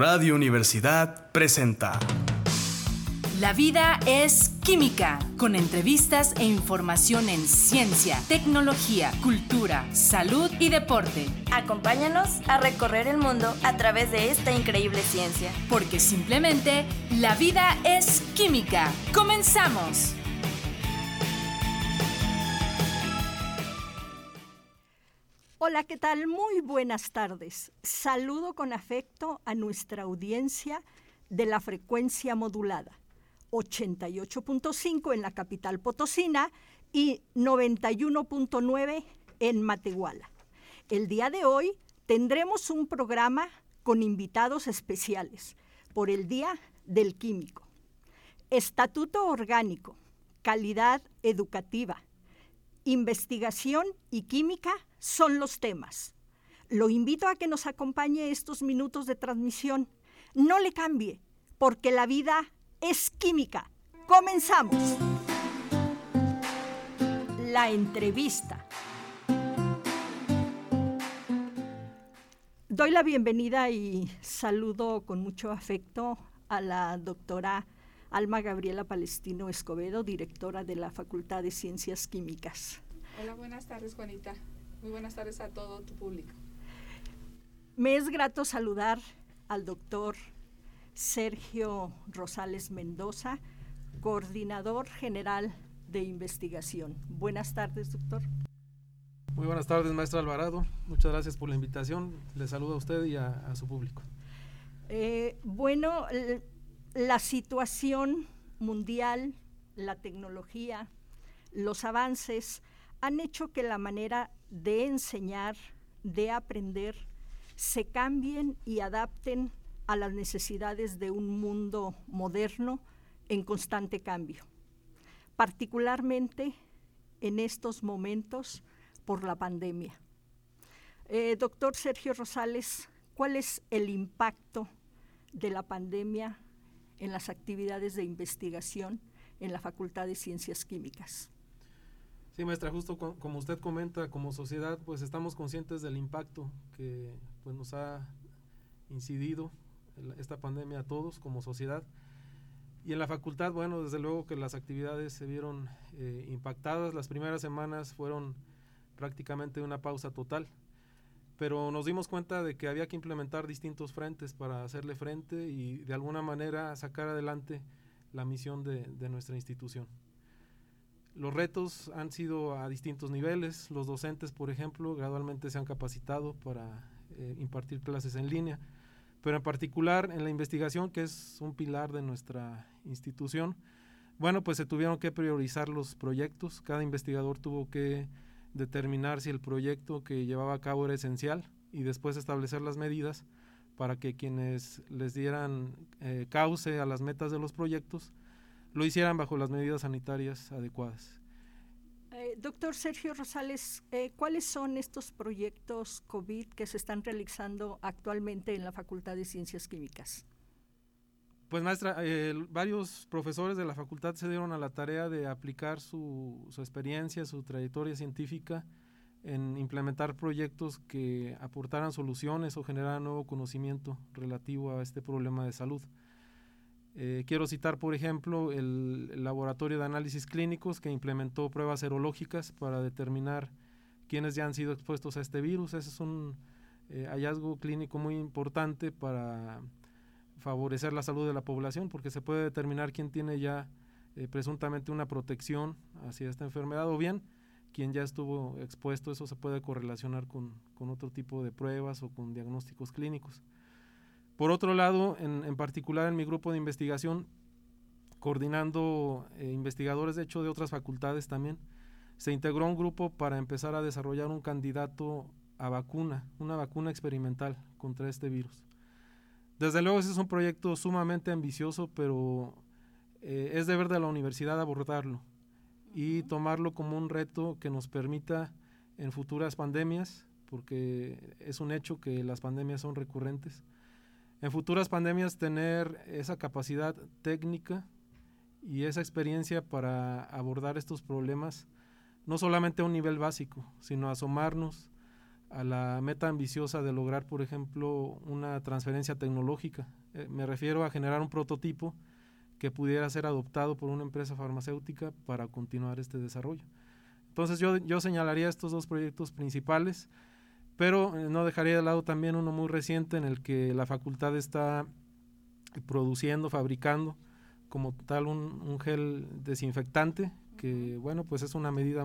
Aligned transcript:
Radio 0.00 0.34
Universidad 0.34 1.30
presenta. 1.30 1.98
La 3.38 3.52
vida 3.52 4.00
es 4.06 4.52
química, 4.64 5.18
con 5.36 5.54
entrevistas 5.54 6.32
e 6.38 6.44
información 6.44 7.28
en 7.28 7.46
ciencia, 7.46 8.18
tecnología, 8.26 9.12
cultura, 9.22 9.84
salud 9.92 10.50
y 10.58 10.70
deporte. 10.70 11.26
Acompáñanos 11.52 12.40
a 12.48 12.56
recorrer 12.56 13.08
el 13.08 13.18
mundo 13.18 13.54
a 13.62 13.76
través 13.76 14.10
de 14.10 14.30
esta 14.30 14.52
increíble 14.52 15.02
ciencia. 15.02 15.50
Porque 15.68 16.00
simplemente 16.00 16.86
la 17.18 17.34
vida 17.34 17.76
es 17.84 18.22
química. 18.34 18.90
¡Comenzamos! 19.12 20.14
Hola, 25.62 25.84
¿qué 25.84 25.98
tal? 25.98 26.26
Muy 26.26 26.62
buenas 26.62 27.12
tardes. 27.12 27.70
Saludo 27.82 28.54
con 28.54 28.72
afecto 28.72 29.42
a 29.44 29.54
nuestra 29.54 30.04
audiencia 30.04 30.82
de 31.28 31.44
la 31.44 31.60
frecuencia 31.60 32.34
modulada, 32.34 32.98
88.5 33.50 35.12
en 35.12 35.20
la 35.20 35.32
capital 35.32 35.78
potosina 35.78 36.50
y 36.94 37.20
91.9 37.34 39.04
en 39.38 39.60
Matehuala. 39.62 40.30
El 40.88 41.08
día 41.08 41.28
de 41.28 41.44
hoy 41.44 41.76
tendremos 42.06 42.70
un 42.70 42.86
programa 42.86 43.46
con 43.82 44.02
invitados 44.02 44.66
especiales 44.66 45.58
por 45.92 46.08
el 46.08 46.26
Día 46.26 46.58
del 46.86 47.16
Químico. 47.16 47.64
Estatuto 48.48 49.26
orgánico, 49.26 49.94
calidad 50.40 51.02
educativa, 51.22 52.02
investigación 52.84 53.86
y 54.10 54.22
química 54.22 54.72
son 54.98 55.38
los 55.38 55.60
temas. 55.60 56.14
Lo 56.68 56.88
invito 56.88 57.26
a 57.28 57.36
que 57.36 57.48
nos 57.48 57.66
acompañe 57.66 58.30
estos 58.30 58.62
minutos 58.62 59.06
de 59.06 59.16
transmisión. 59.16 59.88
No 60.34 60.58
le 60.60 60.72
cambie, 60.72 61.20
porque 61.58 61.90
la 61.90 62.06
vida 62.06 62.52
es 62.80 63.10
química. 63.10 63.70
Comenzamos. 64.06 64.96
La 67.46 67.70
entrevista. 67.70 68.66
Doy 72.68 72.92
la 72.92 73.02
bienvenida 73.02 73.68
y 73.68 74.08
saludo 74.20 75.04
con 75.04 75.20
mucho 75.20 75.50
afecto 75.50 76.16
a 76.48 76.60
la 76.60 76.98
doctora 76.98 77.66
Alma 78.10 78.40
Gabriela 78.40 78.82
Palestino 78.84 79.48
Escobedo, 79.48 80.02
directora 80.02 80.64
de 80.64 80.74
la 80.74 80.90
Facultad 80.90 81.44
de 81.44 81.52
Ciencias 81.52 82.08
Químicas. 82.08 82.82
Hola, 83.22 83.34
buenas 83.34 83.66
tardes, 83.66 83.94
Juanita. 83.94 84.34
Muy 84.82 84.90
buenas 84.90 85.14
tardes 85.14 85.40
a 85.40 85.48
todo 85.48 85.82
tu 85.82 85.94
público. 85.94 86.32
Me 87.76 87.94
es 87.96 88.08
grato 88.08 88.44
saludar 88.44 88.98
al 89.46 89.64
doctor 89.64 90.16
Sergio 90.92 91.92
Rosales 92.08 92.72
Mendoza, 92.72 93.38
coordinador 94.00 94.88
general 94.88 95.54
de 95.88 96.02
investigación. 96.02 96.96
Buenas 97.08 97.54
tardes, 97.54 97.92
doctor. 97.92 98.22
Muy 99.34 99.46
buenas 99.46 99.68
tardes, 99.68 99.92
maestra 99.92 100.18
Alvarado. 100.18 100.66
Muchas 100.88 101.12
gracias 101.12 101.36
por 101.36 101.48
la 101.48 101.54
invitación. 101.54 102.16
Le 102.34 102.48
saludo 102.48 102.74
a 102.74 102.76
usted 102.76 103.04
y 103.04 103.16
a, 103.16 103.28
a 103.46 103.54
su 103.54 103.68
público. 103.68 104.02
Eh, 104.88 105.38
bueno, 105.44 106.06
la 106.94 107.18
situación 107.18 108.26
mundial, 108.58 109.34
la 109.76 109.96
tecnología, 109.96 110.90
los 111.52 111.84
avances 111.84 112.62
han 113.00 113.20
hecho 113.20 113.52
que 113.52 113.62
la 113.62 113.78
manera 113.78 114.32
de 114.50 114.86
enseñar, 114.86 115.56
de 116.02 116.30
aprender, 116.30 117.06
se 117.56 117.86
cambien 117.86 118.56
y 118.64 118.80
adapten 118.80 119.52
a 119.86 119.96
las 119.96 120.12
necesidades 120.12 120.98
de 120.98 121.10
un 121.10 121.40
mundo 121.40 121.94
moderno 122.06 122.80
en 123.28 123.44
constante 123.44 124.00
cambio, 124.00 124.44
particularmente 125.36 126.54
en 127.20 127.38
estos 127.38 127.82
momentos 127.82 128.62
por 129.04 129.24
la 129.24 129.36
pandemia. 129.36 130.00
Eh, 131.08 131.36
doctor 131.36 131.74
Sergio 131.74 132.14
Rosales, 132.14 132.88
¿cuál 133.14 133.36
es 133.36 133.62
el 133.70 133.88
impacto 133.88 134.68
de 135.32 135.50
la 135.50 135.62
pandemia 135.62 136.40
en 137.00 137.10
las 137.10 137.28
actividades 137.28 137.96
de 137.96 138.04
investigación 138.04 139.00
en 139.40 139.52
la 139.52 139.60
Facultad 139.60 140.06
de 140.06 140.14
Ciencias 140.14 140.64
Químicas? 140.64 141.30
Sí, 142.32 142.44
maestra, 142.44 142.70
justo 142.70 142.96
como 142.96 143.38
usted 143.38 143.58
comenta, 143.58 144.08
como 144.08 144.32
sociedad, 144.32 144.78
pues 144.84 145.02
estamos 145.02 145.34
conscientes 145.34 145.82
del 145.82 145.96
impacto 145.96 146.50
que 146.76 147.12
pues, 147.42 147.56
nos 147.56 147.74
ha 147.74 148.06
incidido 148.88 149.50
esta 150.18 150.38
pandemia 150.38 150.80
a 150.80 150.84
todos 150.84 151.18
como 151.18 151.42
sociedad. 151.42 151.82
Y 152.84 152.92
en 152.92 152.98
la 152.98 153.06
facultad, 153.06 153.52
bueno, 153.52 153.82
desde 153.82 153.98
luego 153.98 154.26
que 154.26 154.36
las 154.36 154.54
actividades 154.54 155.12
se 155.12 155.26
vieron 155.26 155.68
eh, 155.98 156.26
impactadas. 156.30 156.94
Las 156.94 157.08
primeras 157.08 157.40
semanas 157.40 157.92
fueron 157.92 158.34
prácticamente 158.96 159.60
una 159.60 159.82
pausa 159.82 160.10
total. 160.10 160.48
Pero 161.40 161.70
nos 161.70 161.86
dimos 161.86 162.06
cuenta 162.06 162.42
de 162.42 162.54
que 162.54 162.68
había 162.68 162.86
que 162.86 162.96
implementar 162.96 163.46
distintos 163.46 163.94
frentes 163.94 164.34
para 164.34 164.62
hacerle 164.62 164.94
frente 164.94 165.48
y 165.48 165.78
de 165.84 165.94
alguna 165.94 166.20
manera 166.20 166.76
sacar 166.76 167.08
adelante 167.08 167.62
la 168.12 168.26
misión 168.26 168.62
de, 168.62 169.08
nuestra 169.08 169.36
institución. 169.36 169.86
Los 171.14 171.32
retos 171.32 171.90
han 171.94 172.12
sido 172.12 172.58
a 172.58 172.68
distintos 172.68 173.10
niveles. 173.10 173.70
Los 173.70 173.86
docentes, 173.86 174.32
por 174.32 174.50
ejemplo, 174.50 174.94
gradualmente 174.94 175.48
se 175.48 175.56
han 175.56 175.64
capacitado 175.64 176.34
para 176.34 176.86
eh, 177.16 177.36
impartir 177.38 177.80
clases 177.80 178.16
en 178.16 178.28
línea, 178.28 178.58
pero 179.22 179.38
en 179.38 179.42
particular 179.42 180.10
en 180.12 180.24
la 180.24 180.28
investigación, 180.28 180.90
que 180.90 181.04
es 181.04 181.38
un 181.40 181.54
pilar 181.54 181.90
de 181.90 182.02
nuestra 182.02 182.66
institución, 182.84 183.56
bueno, 184.18 184.42
pues 184.44 184.58
se 184.58 184.66
tuvieron 184.66 184.98
que 184.98 185.10
priorizar 185.10 185.70
los 185.70 185.94
proyectos. 185.94 186.60
Cada 186.60 186.82
investigador 186.82 187.38
tuvo 187.38 187.70
que 187.70 188.08
determinar 188.54 189.20
si 189.20 189.30
el 189.30 189.40
proyecto 189.40 190.02
que 190.04 190.26
llevaba 190.26 190.54
a 190.54 190.60
cabo 190.60 190.84
era 190.84 190.94
esencial 190.94 191.48
y 191.72 191.82
después 191.82 192.16
establecer 192.16 192.60
las 192.60 192.76
medidas 192.76 193.24
para 193.76 193.96
que 193.96 194.14
quienes 194.14 194.82
les 194.90 195.14
dieran 195.14 195.74
eh, 196.00 196.26
cauce 196.28 196.80
a 196.80 196.86
las 196.86 197.00
metas 197.00 197.30
de 197.30 197.38
los 197.38 197.52
proyectos 197.52 198.12
lo 198.74 198.84
hicieran 198.84 199.16
bajo 199.16 199.36
las 199.36 199.50
medidas 199.50 199.82
sanitarias 199.82 200.52
adecuadas. 200.52 201.20
Eh, 202.12 202.34
doctor 202.38 202.74
Sergio 202.74 203.14
Rosales, 203.14 203.82
eh, 203.92 204.12
¿cuáles 204.16 204.44
son 204.44 204.76
estos 204.76 205.12
proyectos 205.12 206.02
COVID 206.06 206.48
que 206.48 206.66
se 206.66 206.76
están 206.76 207.02
realizando 207.02 207.78
actualmente 207.82 208.54
en 208.54 208.64
la 208.64 208.72
Facultad 208.72 209.16
de 209.16 209.24
Ciencias 209.24 209.68
Químicas? 209.68 210.26
Pues 211.50 211.64
maestra, 211.64 211.96
eh, 211.98 212.32
varios 212.48 213.08
profesores 213.10 213.56
de 213.56 213.64
la 213.64 213.74
facultad 213.74 214.14
se 214.14 214.28
dieron 214.28 214.52
a 214.52 214.58
la 214.58 214.70
tarea 214.70 215.08
de 215.08 215.26
aplicar 215.26 215.80
su, 215.80 216.46
experiencia, 216.56 217.26
su 217.26 217.42
trayectoria 217.42 217.96
científica 217.96 218.64
en 219.24 219.56
implementar 219.58 220.14
proyectos 220.14 220.78
que 220.86 221.36
aportaran 221.40 221.90
soluciones 221.90 222.56
o 222.56 222.62
generaran 222.62 223.02
nuevo 223.02 223.24
conocimiento 223.24 223.98
relativo 224.12 224.78
a 224.78 224.80
este 224.80 225.02
problema 225.02 225.44
de 225.44 225.50
salud. 225.50 225.82
Eh, 226.94 227.24
quiero 227.26 227.48
citar, 227.48 227.78
por 227.78 227.96
ejemplo, 227.96 228.52
el, 228.52 229.10
el, 229.12 229.24
laboratorio 229.24 229.80
de 229.80 229.86
análisis 229.86 230.26
clínicos 230.26 230.80
que 230.80 230.92
implementó 230.92 231.50
pruebas 231.50 231.80
serológicas 231.80 232.52
para 232.52 232.80
determinar 232.80 233.50
quiénes 234.06 234.36
ya 234.36 234.46
han 234.46 234.54
sido 234.54 234.72
expuestos 234.72 235.16
a 235.16 235.20
este 235.20 235.40
virus. 235.40 235.74
Ese 235.74 235.88
es 235.88 235.98
un 235.98 236.36
eh, 236.90 237.06
hallazgo 237.08 237.56
clínico 237.56 237.98
muy 237.98 238.16
importante 238.16 238.92
para 238.92 239.60
favorecer 240.40 240.92
la 240.92 241.02
salud 241.02 241.26
de 241.26 241.34
la 241.34 241.42
población 241.42 241.88
porque 241.88 242.10
se 242.10 242.20
puede 242.20 242.42
determinar 242.42 242.92
quién 242.92 243.10
tiene 243.10 243.38
ya 243.38 243.68
eh, 244.16 244.26
presuntamente 244.28 244.90
una 244.90 245.06
protección 245.06 245.76
hacia 246.08 246.28
esta 246.28 246.44
enfermedad 246.44 246.88
o 246.88 246.98
bien 246.98 247.22
quien 247.72 247.92
ya 247.92 248.02
estuvo 248.02 248.58
expuesto. 248.60 249.12
Eso 249.12 249.26
se 249.26 249.36
puede 249.36 249.62
correlacionar 249.62 250.26
con, 250.26 250.54
con 250.74 250.90
otro 250.90 251.10
tipo 251.10 251.44
de 251.44 251.52
pruebas 251.52 252.02
o 252.02 252.10
con 252.10 252.34
diagnósticos 252.34 252.92
clínicos. 252.92 253.42
Por 254.36 254.50
otro 254.50 254.74
lado, 254.74 255.16
en, 255.20 255.44
en, 255.44 255.56
particular 255.56 256.08
en 256.08 256.16
mi 256.16 256.24
grupo 256.24 256.50
de 256.50 256.58
investigación, 256.58 257.26
coordinando 258.18 259.28
eh, 259.36 259.50
investigadores, 259.52 260.16
de 260.16 260.22
hecho, 260.22 260.42
de 260.42 260.48
otras 260.48 260.70
facultades 260.70 261.28
también, 261.28 261.58
se 262.16 262.32
integró 262.32 262.66
un 262.66 262.76
grupo 262.76 263.10
para 263.10 263.38
empezar 263.38 263.74
a 263.74 263.82
desarrollar 263.82 264.28
un 264.28 264.40
candidato 264.40 265.26
a 265.58 265.68
vacuna, 265.68 266.24
una 266.38 266.56
vacuna 266.56 266.90
experimental 266.90 267.56
contra 267.76 268.08
este 268.08 268.28
virus. 268.28 268.64
Desde 269.60 269.82
luego, 269.82 269.98
ese 269.98 270.10
es 270.10 270.16
un 270.16 270.26
proyecto 270.26 270.74
sumamente 270.74 271.30
ambicioso, 271.30 271.90
pero 271.94 272.54
eh, 273.20 273.52
es 273.56 273.66
deber 273.66 273.88
de 273.88 274.00
la 274.00 274.06
universidad 274.06 274.58
abordarlo 274.58 275.20
y 275.92 276.22
tomarlo 276.22 276.72
como 276.72 276.96
un 276.96 277.10
reto 277.10 277.58
que 277.60 277.68
nos 277.68 277.86
permita 277.86 278.54
en 278.96 279.12
futuras 279.12 279.56
pandemias, 279.56 280.26
porque 280.46 281.36
es 281.40 281.60
un 281.60 281.72
hecho 281.72 282.00
que 282.00 282.24
las 282.24 282.40
pandemias 282.40 282.80
son 282.80 282.94
recurrentes, 282.94 283.62
en 284.40 284.50
futuras 284.50 284.88
pandemias 284.88 285.36
tener 285.36 286.00
esa 286.06 286.38
capacidad 286.38 286.96
técnica 287.20 287.86
y 288.62 288.84
esa 288.84 289.00
experiencia 289.00 289.60
para 289.60 290.24
abordar 290.24 290.78
estos 290.78 291.02
problemas, 291.02 291.66
no 292.24 292.38
solamente 292.38 292.80
a 292.80 292.86
un 292.86 292.94
nivel 292.94 293.18
básico, 293.18 293.70
sino 293.78 294.08
asomarnos 294.08 294.90
a 295.50 295.64
la 295.64 296.00
meta 296.02 296.28
ambiciosa 296.28 296.82
de 296.82 296.92
lograr, 296.92 297.26
por 297.26 297.42
ejemplo, 297.42 298.18
una 298.26 298.60
transferencia 298.62 299.16
tecnológica. 299.16 299.88
Eh, 300.14 300.26
me 300.30 300.46
refiero 300.46 300.84
a 300.84 300.90
generar 300.90 301.20
un 301.20 301.28
prototipo 301.28 301.94
que 302.58 302.70
pudiera 302.70 303.08
ser 303.10 303.26
adoptado 303.26 303.76
por 303.76 303.90
una 303.90 304.02
empresa 304.02 304.36
farmacéutica 304.36 305.12
para 305.26 305.48
continuar 305.48 305.98
este 305.98 306.18
desarrollo. 306.18 306.64
Entonces 307.28 307.58
yo, 307.58 307.76
yo 307.78 308.00
señalaría 308.00 308.48
estos 308.48 308.72
dos 308.72 308.86
proyectos 308.86 309.32
principales, 309.32 310.08
pero 310.76 311.16
eh, 311.18 311.28
no 311.28 311.44
dejaría 311.44 311.76
de 311.76 311.82
lado 311.82 312.04
también 312.04 312.36
uno 312.36 312.52
muy 312.52 312.68
reciente 312.68 313.16
en 313.16 313.24
el 313.24 313.42
que 313.42 313.74
la 313.74 313.86
facultad 313.86 314.36
está 314.36 314.86
produciendo, 315.86 316.50
fabricando 316.50 317.16
como 317.70 317.94
tal 318.04 318.26
un, 318.26 318.78
gel 318.80 319.26
desinfectante, 319.42 320.32
que 320.58 320.98
bueno, 320.98 321.24
pues 321.24 321.42
es 321.42 321.54
una 321.54 321.70
medida 321.70 322.04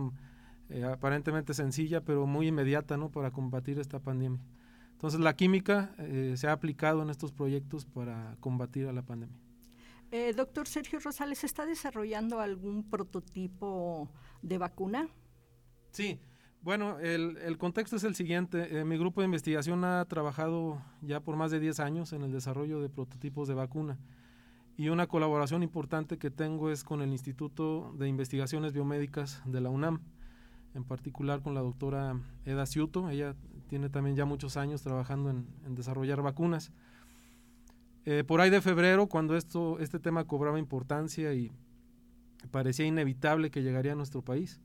eh, 0.69 0.83
aparentemente 0.83 1.53
sencilla, 1.53 2.01
pero 2.01 2.25
muy 2.25 2.47
inmediata, 2.47 2.97
¿no? 2.97 3.09
Para 3.11 3.31
combatir 3.31 3.79
esta 3.79 3.99
pandemia. 3.99 4.41
Entonces 4.91 5.19
la 5.19 5.35
química 5.35 5.93
eh, 5.99 6.33
se 6.37 6.47
ha 6.47 6.53
aplicado 6.53 7.01
en 7.01 7.09
estos 7.09 7.31
proyectos 7.31 7.85
para 7.85 8.37
combatir 8.39 8.87
a 8.87 8.93
la 8.93 9.03
pandemia. 9.03 9.37
Eh, 10.11 10.33
doctor 10.33 10.67
Sergio 10.67 10.99
Rosales, 10.99 11.43
¿está 11.43 11.65
desarrollando 11.65 12.39
algún 12.39 12.89
prototipo 12.89 14.09
de 14.41 14.57
vacuna? 14.57 15.09
Sí, 15.91 16.19
bueno, 16.61 16.99
el, 16.99 17.37
el 17.37 17.57
contexto 17.57 17.97
es 17.97 18.03
el 18.03 18.15
siguiente. 18.15 18.83
mi 18.85 18.97
grupo 18.97 19.21
de 19.21 19.25
investigación 19.25 19.83
ha 19.83 20.05
trabajado 20.05 20.81
ya 21.01 21.19
por 21.19 21.35
más 21.35 21.51
de 21.51 21.59
10 21.59 21.79
años 21.79 22.13
en 22.13 22.23
el 22.23 22.31
desarrollo 22.31 22.81
de 22.81 22.89
prototipos 22.89 23.47
de 23.47 23.53
vacuna. 23.53 23.99
Y 24.77 24.89
una 24.89 25.07
colaboración 25.07 25.63
importante 25.63 26.17
que 26.17 26.31
tengo 26.31 26.69
es 26.69 26.83
con 26.83 27.01
el 27.01 27.11
Instituto 27.11 27.93
de 27.97 28.09
Investigaciones 28.09 28.73
Biomédicas 28.73 29.41
de 29.45 29.61
la 29.61 29.69
UNAM, 29.69 30.01
en 30.75 30.83
particular 30.83 31.41
con 31.41 31.53
la 31.53 31.61
doctora 31.61 32.19
Eda 32.45 32.65
Ciuto. 32.65 33.09
Ella 33.09 33.35
tiene 33.67 33.89
también 33.89 34.15
ya 34.15 34.25
muchos 34.25 34.57
años 34.57 34.81
trabajando 34.81 35.29
en, 35.29 35.47
desarrollar 35.75 36.21
vacunas. 36.21 36.71
Eh, 38.05 38.23
por 38.23 38.41
ahí 38.41 38.51
de 38.51 38.61
febrero, 38.61 39.07
cuando 39.07 39.35
esto, 39.35 39.79
este 39.79 39.99
tema 39.99 40.25
cobraba 40.25 40.59
importancia 40.59 41.33
y 41.33 41.51
parecía 42.51 42.85
inevitable 42.85 43.49
que 43.49 43.63
llegaría 43.63 43.93
a 43.93 43.95
nuestro 43.95 44.21
país, 44.21 44.61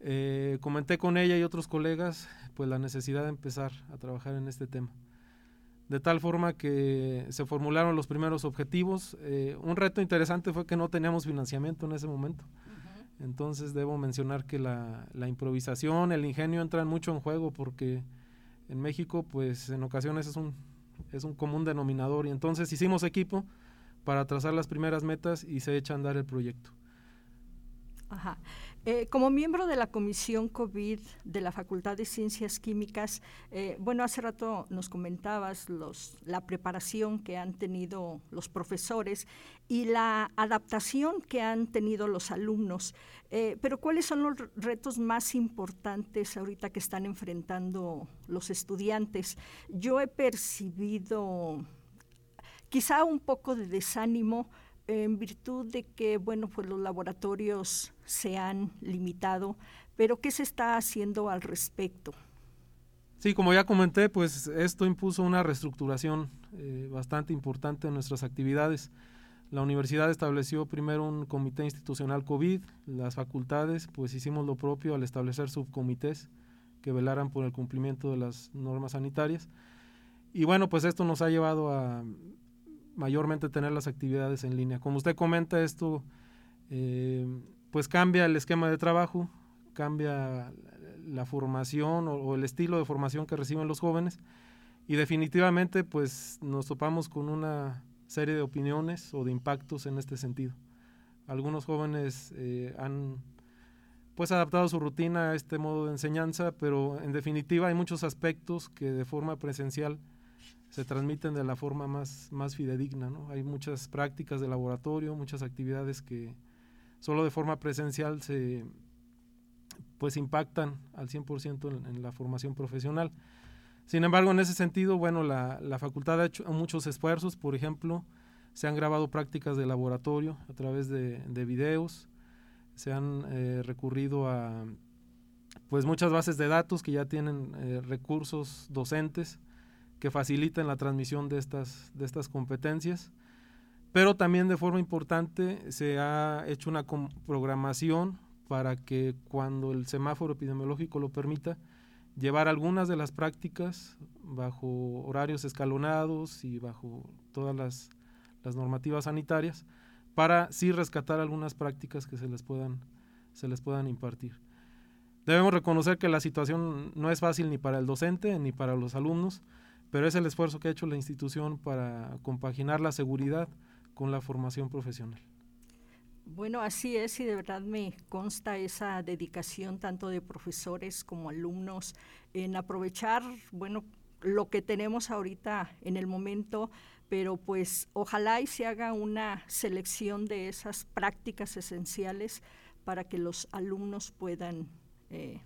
eh, 0.00 0.58
comenté 0.60 0.98
con 0.98 1.16
ella 1.16 1.38
y 1.38 1.42
otros 1.42 1.66
colegas 1.66 2.28
pues 2.54 2.68
la 2.68 2.78
necesidad 2.78 3.22
de 3.22 3.30
empezar 3.30 3.72
a 3.90 3.96
trabajar 3.96 4.34
en 4.34 4.48
este 4.48 4.66
tema 4.66 4.90
de 5.88 6.00
tal 6.00 6.20
forma 6.20 6.52
que 6.52 7.26
se 7.30 7.46
formularon 7.46 7.96
los 7.96 8.06
primeros 8.06 8.44
objetivos. 8.44 9.16
Eh, 9.22 9.56
un 9.62 9.76
reto 9.76 10.00
interesante 10.00 10.52
fue 10.52 10.66
que 10.66 10.76
no 10.76 10.88
teníamos 10.88 11.26
financiamiento 11.26 11.86
en 11.86 11.92
ese 11.92 12.06
momento. 12.06 12.44
Entonces 13.20 13.74
debo 13.74 13.98
mencionar 13.98 14.44
que 14.44 14.58
la, 14.58 15.08
improvisación, 15.26 16.12
el 16.12 16.24
ingenio 16.24 16.62
entran 16.62 16.86
mucho 16.86 17.10
en 17.10 17.20
juego 17.20 17.50
porque 17.50 18.04
en 18.68 18.80
México 18.80 19.24
pues 19.24 19.70
en 19.70 19.82
ocasiones 19.82 20.26
es 20.26 20.36
un, 20.36 20.54
es 21.12 21.24
un 21.24 21.34
común 21.34 21.64
denominador 21.64 22.26
y 22.26 22.30
entonces 22.30 22.72
hicimos 22.72 23.02
equipo 23.02 23.44
para 24.04 24.26
trazar 24.26 24.54
las 24.54 24.68
primeras 24.68 25.02
metas 25.02 25.44
y 25.44 25.60
se 25.60 25.76
echa 25.76 25.94
a 25.94 25.96
andar 25.96 26.16
el 26.16 26.24
proyecto. 26.24 26.70
Ajá. 28.08 28.38
Eh, 28.86 29.06
como 29.08 29.28
miembro 29.28 29.66
de 29.66 29.76
la 29.76 29.88
Comisión 29.88 30.48
COVID 30.48 31.00
de 31.24 31.40
la 31.40 31.52
Facultad 31.52 31.96
de 31.96 32.04
Ciencias 32.04 32.58
Químicas, 32.58 33.22
eh, 33.50 33.76
bueno, 33.80 34.02
hace 34.02 34.20
rato 34.22 34.66
nos 34.70 34.88
comentabas 34.88 35.66
la 36.24 36.46
preparación 36.46 37.18
que 37.18 37.36
han 37.36 37.54
tenido 37.54 38.22
los 38.30 38.48
profesores 38.48 39.26
y 39.68 39.84
la 39.84 40.30
adaptación 40.36 41.20
que 41.20 41.42
han 41.42 41.66
tenido 41.66 42.08
los 42.08 42.30
alumnos. 42.30 42.94
Eh, 43.30 43.58
pero 43.60 43.78
¿cuáles 43.78 44.06
son 44.06 44.22
los 44.22 44.34
retos 44.56 44.98
más 44.98 45.34
importantes 45.34 46.36
ahorita 46.36 46.70
que 46.70 46.78
están 46.78 47.04
enfrentando 47.04 48.08
los 48.26 48.48
estudiantes? 48.48 49.36
Yo 49.68 50.00
he 50.00 50.06
percibido 50.06 51.62
quizá 52.70 53.04
un 53.04 53.18
poco 53.18 53.54
de 53.54 53.66
desánimo 53.66 54.48
en 54.86 55.18
virtud 55.18 55.66
de 55.66 55.84
que, 55.84 56.16
bueno, 56.16 56.48
pues 56.48 56.66
los 56.66 56.80
laboratorios 56.80 57.92
se 58.08 58.38
han 58.38 58.72
limitado, 58.80 59.56
pero 59.96 60.20
¿qué 60.20 60.30
se 60.30 60.42
está 60.42 60.76
haciendo 60.76 61.28
al 61.28 61.42
respecto? 61.42 62.12
Sí, 63.18 63.34
como 63.34 63.52
ya 63.52 63.64
comenté, 63.64 64.08
pues 64.08 64.46
esto 64.46 64.86
impuso 64.86 65.22
una 65.22 65.42
reestructuración 65.42 66.30
eh, 66.56 66.88
bastante 66.90 67.32
importante 67.32 67.88
en 67.88 67.94
nuestras 67.94 68.22
actividades. 68.22 68.90
La 69.50 69.62
universidad 69.62 70.10
estableció 70.10 70.66
primero 70.66 71.06
un 71.06 71.26
comité 71.26 71.64
institucional 71.64 72.24
COVID, 72.24 72.62
las 72.86 73.16
facultades 73.16 73.88
pues 73.92 74.14
hicimos 74.14 74.46
lo 74.46 74.56
propio 74.56 74.94
al 74.94 75.02
establecer 75.02 75.50
subcomités 75.50 76.28
que 76.80 76.92
velaran 76.92 77.30
por 77.30 77.44
el 77.44 77.52
cumplimiento 77.52 78.10
de 78.10 78.18
las 78.18 78.50
normas 78.54 78.92
sanitarias. 78.92 79.48
Y 80.32 80.44
bueno, 80.44 80.68
pues 80.68 80.84
esto 80.84 81.04
nos 81.04 81.20
ha 81.20 81.28
llevado 81.28 81.72
a 81.72 82.04
mayormente 82.94 83.48
tener 83.48 83.72
las 83.72 83.86
actividades 83.86 84.44
en 84.44 84.56
línea. 84.56 84.78
Como 84.78 84.96
usted 84.96 85.16
comenta, 85.16 85.62
esto 85.62 86.04
eh, 86.70 87.26
pues 87.70 87.88
cambia 87.88 88.24
el 88.26 88.36
esquema 88.36 88.70
de 88.70 88.78
trabajo, 88.78 89.28
cambia 89.74 90.52
la 91.04 91.26
formación 91.26 92.08
o, 92.08 92.34
el 92.34 92.44
estilo 92.44 92.78
de 92.78 92.84
formación 92.84 93.26
que 93.26 93.36
reciben 93.36 93.68
los 93.68 93.80
jóvenes 93.80 94.20
y 94.86 94.96
definitivamente 94.96 95.84
pues 95.84 96.38
nos 96.42 96.66
topamos 96.66 97.08
con 97.08 97.28
una 97.28 97.82
serie 98.06 98.34
de 98.34 98.42
opiniones 98.42 99.12
o 99.14 99.24
de 99.24 99.32
impactos 99.32 99.86
en 99.86 99.98
este 99.98 100.16
sentido. 100.16 100.54
Algunos 101.26 101.66
jóvenes 101.66 102.32
eh, 102.36 102.74
han 102.78 103.18
pues 104.14 104.32
adaptado 104.32 104.68
su 104.68 104.80
rutina 104.80 105.30
a 105.30 105.34
este 105.34 105.58
modo 105.58 105.86
de 105.86 105.92
enseñanza, 105.92 106.52
pero 106.52 107.00
en 107.00 107.12
definitiva 107.12 107.68
hay 107.68 107.74
muchos 107.74 108.02
aspectos 108.02 108.68
que 108.68 108.90
de 108.90 109.04
forma 109.04 109.36
presencial 109.36 109.98
se 110.70 110.84
transmiten 110.84 111.34
de 111.34 111.44
la 111.44 111.54
forma 111.54 111.86
más, 111.86 112.28
más 112.32 112.56
fidedigna. 112.56 113.10
¿no? 113.10 113.28
Hay 113.30 113.42
muchas 113.42 113.88
prácticas 113.88 114.40
de 114.40 114.48
laboratorio, 114.48 115.14
muchas 115.14 115.42
actividades 115.42 116.02
que 116.02 116.34
solo 117.00 117.24
de 117.24 117.30
forma 117.30 117.58
presencial 117.58 118.22
se 118.22 118.64
pues 119.98 120.16
impactan 120.16 120.76
al 120.94 121.08
100% 121.08 121.68
en, 121.68 121.86
en 121.86 122.02
la 122.02 122.12
formación 122.12 122.54
profesional. 122.54 123.10
Sin 123.86 124.04
embargo, 124.04 124.30
en 124.30 124.40
ese 124.40 124.54
sentido, 124.54 124.98
bueno, 124.98 125.22
la, 125.22 125.58
la, 125.60 125.78
facultad 125.78 126.20
ha 126.20 126.26
hecho 126.26 126.44
muchos 126.44 126.86
esfuerzos, 126.86 127.36
por 127.36 127.54
ejemplo, 127.54 128.04
se 128.52 128.68
han 128.68 128.74
grabado 128.74 129.08
prácticas 129.08 129.56
de 129.56 129.66
laboratorio 129.66 130.36
a 130.48 130.52
través 130.52 130.88
de, 130.88 131.20
de 131.26 131.44
videos, 131.44 132.08
se 132.74 132.92
han 132.92 133.24
eh, 133.28 133.62
recurrido 133.64 134.28
a 134.28 134.66
pues 135.68 135.84
muchas 135.84 136.12
bases 136.12 136.36
de 136.36 136.48
datos 136.48 136.82
que 136.82 136.92
ya 136.92 137.06
tienen 137.06 137.52
eh, 137.56 137.80
recursos 137.82 138.68
docentes 138.70 139.38
que 139.98 140.10
faciliten 140.10 140.66
la 140.66 140.76
transmisión 140.76 141.28
de 141.28 141.38
estas, 141.38 141.90
de 141.94 142.04
estas 142.04 142.28
competencias. 142.28 143.10
Pero 143.92 144.16
también 144.16 144.48
de 144.48 144.56
forma 144.56 144.78
importante 144.78 145.72
se 145.72 145.98
ha 145.98 146.44
hecho 146.46 146.70
una 146.70 146.84
programación 147.26 148.18
para 148.48 148.76
que 148.76 149.14
cuando 149.28 149.72
el 149.72 149.86
semáforo 149.86 150.32
epidemiológico 150.32 150.98
lo 150.98 151.10
permita, 151.10 151.58
llevar 152.18 152.48
algunas 152.48 152.88
de 152.88 152.96
las 152.96 153.12
prácticas 153.12 153.96
bajo 154.22 155.02
horarios 155.04 155.44
escalonados 155.44 156.44
y 156.44 156.58
bajo 156.58 157.08
todas 157.32 157.54
las, 157.54 157.90
normativas 158.56 159.04
sanitarias 159.04 159.66
para 160.14 160.50
sí 160.50 160.72
rescatar 160.72 161.20
algunas 161.20 161.52
prácticas 161.52 162.06
que 162.06 162.16
se 162.16 162.28
les 162.28 162.42
puedan, 162.42 162.80
se 163.34 163.46
les 163.46 163.60
puedan 163.60 163.86
impartir. 163.86 164.32
Debemos 165.26 165.52
reconocer 165.52 165.98
que 165.98 166.08
la 166.08 166.18
situación 166.18 166.92
no 166.94 167.10
es 167.10 167.20
fácil 167.20 167.50
ni 167.50 167.58
para 167.58 167.78
el 167.78 167.84
docente 167.84 168.38
ni 168.38 168.50
para 168.50 168.74
los 168.74 168.94
alumnos, 168.94 169.42
pero 169.90 170.06
es 170.06 170.14
el 170.14 170.24
esfuerzo 170.24 170.60
que 170.60 170.68
ha 170.68 170.70
hecho 170.70 170.86
la 170.86 170.96
institución 170.96 171.58
para 171.58 172.16
compaginar 172.22 172.80
la 172.80 172.90
seguridad 172.90 173.50
con 173.98 174.12
la 174.12 174.20
formación 174.20 174.68
profesional. 174.68 175.20
Bueno, 176.24 176.60
así 176.60 176.96
es 176.96 177.18
y 177.18 177.24
de 177.24 177.34
verdad 177.34 177.62
me 177.62 177.96
consta 178.08 178.56
esa 178.56 179.02
dedicación 179.02 179.80
tanto 179.80 180.08
de 180.08 180.20
profesores 180.20 181.02
como 181.02 181.30
alumnos 181.30 181.96
en 182.32 182.54
aprovechar, 182.54 183.24
bueno, 183.50 183.82
lo 184.20 184.50
que 184.50 184.62
tenemos 184.62 185.10
ahorita 185.10 185.76
en 185.80 185.96
el 185.96 186.06
momento, 186.06 186.70
pero 187.08 187.38
pues 187.38 187.88
ojalá 187.92 188.40
y 188.40 188.46
se 188.46 188.66
haga 188.66 188.92
una 188.92 189.42
selección 189.48 190.26
de 190.26 190.48
esas 190.48 190.84
prácticas 190.84 191.56
esenciales 191.56 192.44
para 192.84 193.02
que 193.02 193.18
los 193.18 193.48
alumnos 193.50 194.12
puedan 194.12 194.68
eh, 195.10 195.40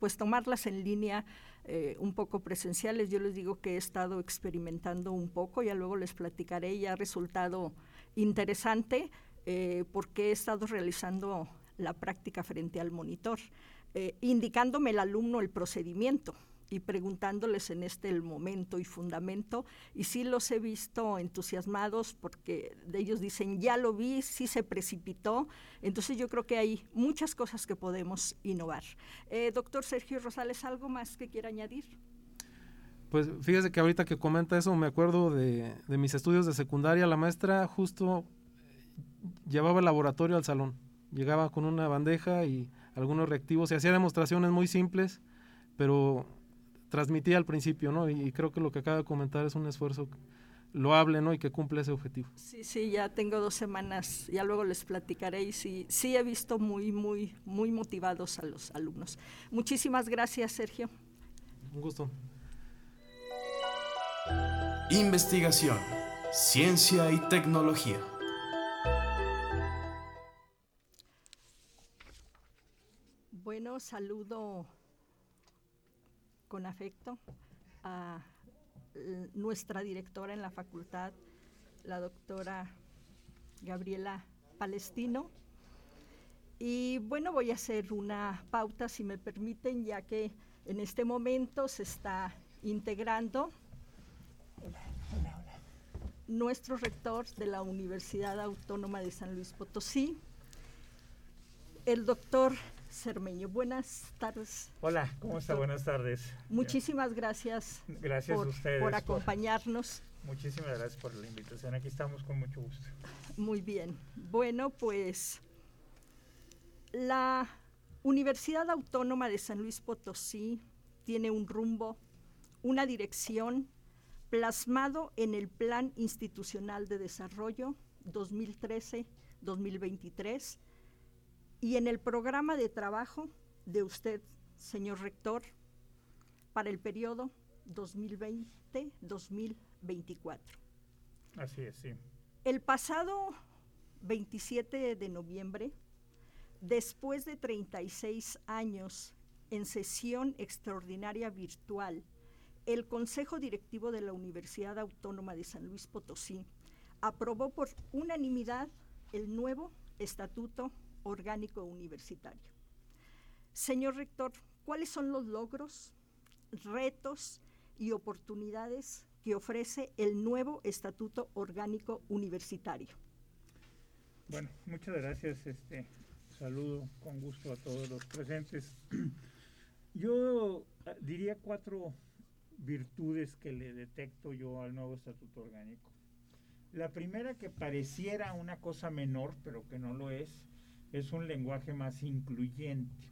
pues 0.00 0.16
tomarlas 0.16 0.66
en 0.66 0.82
línea 0.82 1.24
eh, 1.66 1.96
un 1.98 2.12
poco 2.12 2.40
presenciales. 2.40 3.08
Yo 3.10 3.18
les 3.18 3.34
digo 3.34 3.60
que 3.60 3.74
he 3.74 3.76
estado 3.76 4.20
experimentando 4.20 5.12
un 5.12 5.28
poco, 5.28 5.62
ya 5.62 5.74
luego 5.74 5.96
les 5.96 6.12
platicaré, 6.12 6.74
y 6.74 6.86
ha 6.86 6.94
resultado 6.94 7.72
interesante 8.16 9.10
eh, 9.46 9.84
porque 9.92 10.28
he 10.28 10.32
estado 10.32 10.66
realizando 10.66 11.48
la 11.78 11.92
práctica 11.94 12.42
frente 12.42 12.80
al 12.80 12.90
monitor, 12.90 13.38
eh, 13.94 14.14
indicándome 14.20 14.90
el 14.90 14.98
alumno 14.98 15.40
el 15.40 15.50
procedimiento, 15.50 16.34
y 16.70 16.80
preguntándoles 16.80 17.70
en 17.70 17.82
este 17.82 18.08
el 18.08 18.22
momento 18.22 18.78
y 18.78 18.84
fundamento 18.84 19.64
y 19.94 20.04
sí 20.04 20.24
los 20.24 20.50
he 20.50 20.58
visto 20.58 21.18
entusiasmados 21.18 22.14
porque 22.14 22.76
de 22.86 22.98
ellos 22.98 23.20
dicen 23.20 23.60
ya 23.60 23.76
lo 23.76 23.92
vi, 23.92 24.22
sí 24.22 24.46
se 24.46 24.62
precipitó, 24.62 25.48
entonces 25.82 26.16
yo 26.16 26.28
creo 26.28 26.46
que 26.46 26.58
hay 26.58 26.84
muchas 26.94 27.34
cosas 27.34 27.66
que 27.66 27.76
podemos 27.76 28.36
innovar. 28.42 28.84
Eh, 29.30 29.52
doctor 29.52 29.84
Sergio 29.84 30.18
Rosales, 30.18 30.64
¿algo 30.64 30.88
más 30.88 31.16
que 31.16 31.28
quiera 31.28 31.48
añadir? 31.48 31.84
Pues 33.10 33.28
fíjese 33.42 33.70
que 33.70 33.80
ahorita 33.80 34.04
que 34.04 34.16
comenta 34.16 34.58
eso 34.58 34.74
me 34.74 34.86
acuerdo 34.86 35.30
de, 35.30 35.74
de 35.86 35.98
mis 35.98 36.14
estudios 36.14 36.46
de 36.46 36.52
secundaria, 36.52 37.06
la 37.06 37.16
maestra 37.16 37.66
justo 37.68 38.24
llevaba 39.48 39.78
el 39.78 39.84
laboratorio 39.84 40.36
al 40.36 40.44
salón, 40.44 40.74
llegaba 41.12 41.50
con 41.50 41.64
una 41.64 41.86
bandeja 41.86 42.44
y 42.44 42.68
algunos 42.94 43.28
reactivos 43.28 43.70
y 43.70 43.74
hacía 43.74 43.92
demostraciones 43.92 44.50
muy 44.50 44.66
simples, 44.66 45.20
pero 45.76 46.26
transmitía 46.94 47.36
al 47.36 47.44
principio, 47.44 47.90
¿no? 47.90 48.08
Y, 48.08 48.30
creo 48.30 48.52
que 48.52 48.60
lo 48.60 48.70
que 48.70 48.78
acaba 48.78 48.98
de 48.98 49.02
comentar 49.02 49.44
es 49.44 49.56
un 49.56 49.66
esfuerzo 49.66 50.06
loable, 50.72 51.20
¿no? 51.20 51.34
Y 51.34 51.40
que 51.40 51.50
cumple 51.50 51.80
ese 51.80 51.90
objetivo. 51.90 52.30
Sí, 52.36 52.62
sí, 52.62 52.88
ya 52.88 53.08
tengo 53.08 53.40
dos 53.40 53.54
semanas, 53.54 54.28
ya 54.28 54.44
luego 54.44 54.62
les 54.62 54.84
platicaré 54.84 55.42
y 55.42 55.50
sí, 55.50 55.86
sí 55.88 56.16
he 56.16 56.22
visto 56.22 56.60
muy, 56.60 56.92
muy, 56.92 57.34
muy 57.44 57.72
motivados 57.72 58.38
a 58.38 58.46
los 58.46 58.70
alumnos. 58.76 59.18
Muchísimas 59.50 60.08
gracias, 60.08 60.52
Sergio. 60.52 60.88
Un 61.74 61.80
gusto. 61.80 62.08
Investigación, 64.90 65.78
ciencia 66.30 67.10
y 67.10 67.18
tecnología. 67.28 67.98
Bueno, 73.32 73.80
saludo 73.80 74.68
con 76.54 76.66
afecto 76.66 77.18
a 77.82 78.22
nuestra 79.34 79.80
directora 79.80 80.34
en 80.34 80.40
la 80.40 80.52
facultad, 80.52 81.12
la 81.82 81.98
doctora 81.98 82.72
Gabriela 83.62 84.24
Palestino. 84.56 85.32
Y 86.60 86.98
bueno, 86.98 87.32
voy 87.32 87.50
a 87.50 87.54
hacer 87.54 87.92
una 87.92 88.44
pauta, 88.52 88.88
si 88.88 89.02
me 89.02 89.18
permiten, 89.18 89.84
ya 89.84 90.02
que 90.02 90.30
en 90.64 90.78
este 90.78 91.04
momento 91.04 91.66
se 91.66 91.82
está 91.82 92.32
integrando 92.62 93.50
nuestro 96.28 96.76
rector 96.76 97.26
de 97.34 97.46
la 97.46 97.62
Universidad 97.62 98.38
Autónoma 98.40 99.00
de 99.00 99.10
San 99.10 99.34
Luis 99.34 99.52
Potosí, 99.54 100.20
el 101.84 102.06
doctor 102.06 102.52
Cermeño. 102.94 103.48
Buenas 103.48 104.12
tardes. 104.18 104.70
Hola, 104.80 105.10
¿cómo 105.18 105.38
está? 105.38 105.54
Buenas 105.54 105.84
tardes. 105.84 106.32
Muchísimas 106.48 107.12
gracias, 107.12 107.82
gracias 107.88 108.36
por, 108.36 108.46
a 108.46 108.50
ustedes 108.50 108.82
por 108.82 108.94
acompañarnos. 108.94 110.02
muchísimas 110.22 110.78
gracias 110.78 110.96
por 110.96 111.14
la 111.14 111.26
invitación. 111.26 111.74
Aquí 111.74 111.88
estamos 111.88 112.22
con 112.22 112.38
mucho 112.38 112.60
gusto. 112.60 112.86
Muy 113.36 113.60
bien. 113.60 113.98
Bueno, 114.14 114.70
pues 114.70 115.42
la 116.92 117.48
Universidad 118.02 118.70
Autónoma 118.70 119.28
de 119.28 119.38
San 119.38 119.58
Luis 119.58 119.80
Potosí 119.80 120.62
tiene 121.04 121.30
un 121.30 121.48
rumbo, 121.48 121.98
una 122.62 122.86
dirección 122.86 123.68
plasmado 124.30 125.12
en 125.16 125.34
el 125.34 125.48
Plan 125.48 125.92
Institucional 125.96 126.88
de 126.88 126.98
Desarrollo 126.98 127.74
2013-2023 128.06 130.58
y 131.64 131.76
en 131.78 131.86
el 131.86 131.98
programa 131.98 132.58
de 132.58 132.68
trabajo 132.68 133.30
de 133.64 133.82
usted, 133.82 134.20
señor 134.58 135.00
rector, 135.00 135.40
para 136.52 136.68
el 136.68 136.78
periodo 136.78 137.30
2020-2024. 137.72 140.40
Así 141.38 141.62
es, 141.62 141.74
sí. 141.76 141.94
El 142.44 142.60
pasado 142.60 143.30
27 144.02 144.94
de 144.94 145.08
noviembre, 145.08 145.72
después 146.60 147.24
de 147.24 147.38
36 147.38 148.40
años 148.44 149.14
en 149.48 149.64
sesión 149.64 150.34
extraordinaria 150.36 151.30
virtual, 151.30 152.04
el 152.66 152.86
Consejo 152.86 153.38
Directivo 153.38 153.90
de 153.90 154.02
la 154.02 154.12
Universidad 154.12 154.78
Autónoma 154.78 155.34
de 155.34 155.44
San 155.44 155.66
Luis 155.66 155.86
Potosí 155.86 156.44
aprobó 157.00 157.48
por 157.48 157.70
unanimidad 157.90 158.68
el 159.14 159.34
nuevo 159.34 159.72
Estatuto 159.98 160.70
orgánico 161.04 161.64
universitario. 161.64 162.42
Señor 163.52 163.96
rector, 163.96 164.32
¿cuáles 164.64 164.88
son 164.88 165.12
los 165.12 165.26
logros, 165.26 165.92
retos 166.64 167.40
y 167.78 167.92
oportunidades 167.92 169.06
que 169.22 169.34
ofrece 169.34 169.92
el 169.96 170.22
nuevo 170.24 170.60
Estatuto 170.64 171.30
Orgánico 171.34 172.02
Universitario? 172.08 172.88
Bueno, 174.28 174.48
muchas 174.66 174.96
gracias. 174.96 175.46
Este 175.46 175.86
saludo 176.38 176.88
con 177.00 177.20
gusto 177.20 177.52
a 177.52 177.56
todos 177.56 177.88
los 177.88 178.04
presentes. 178.06 178.74
Yo 179.94 180.66
ah, 180.86 180.94
diría 181.00 181.36
cuatro 181.36 181.94
virtudes 182.58 183.36
que 183.36 183.52
le 183.52 183.72
detecto 183.72 184.32
yo 184.32 184.62
al 184.62 184.74
nuevo 184.74 184.94
Estatuto 184.94 185.42
Orgánico. 185.42 185.90
La 186.72 186.88
primera 186.88 187.34
que 187.34 187.50
pareciera 187.50 188.32
una 188.32 188.60
cosa 188.60 188.90
menor, 188.90 189.34
pero 189.44 189.66
que 189.68 189.78
no 189.78 189.94
lo 189.94 190.10
es, 190.10 190.44
es 190.94 191.12
un 191.12 191.26
lenguaje 191.26 191.72
más 191.72 192.04
incluyente. 192.04 193.08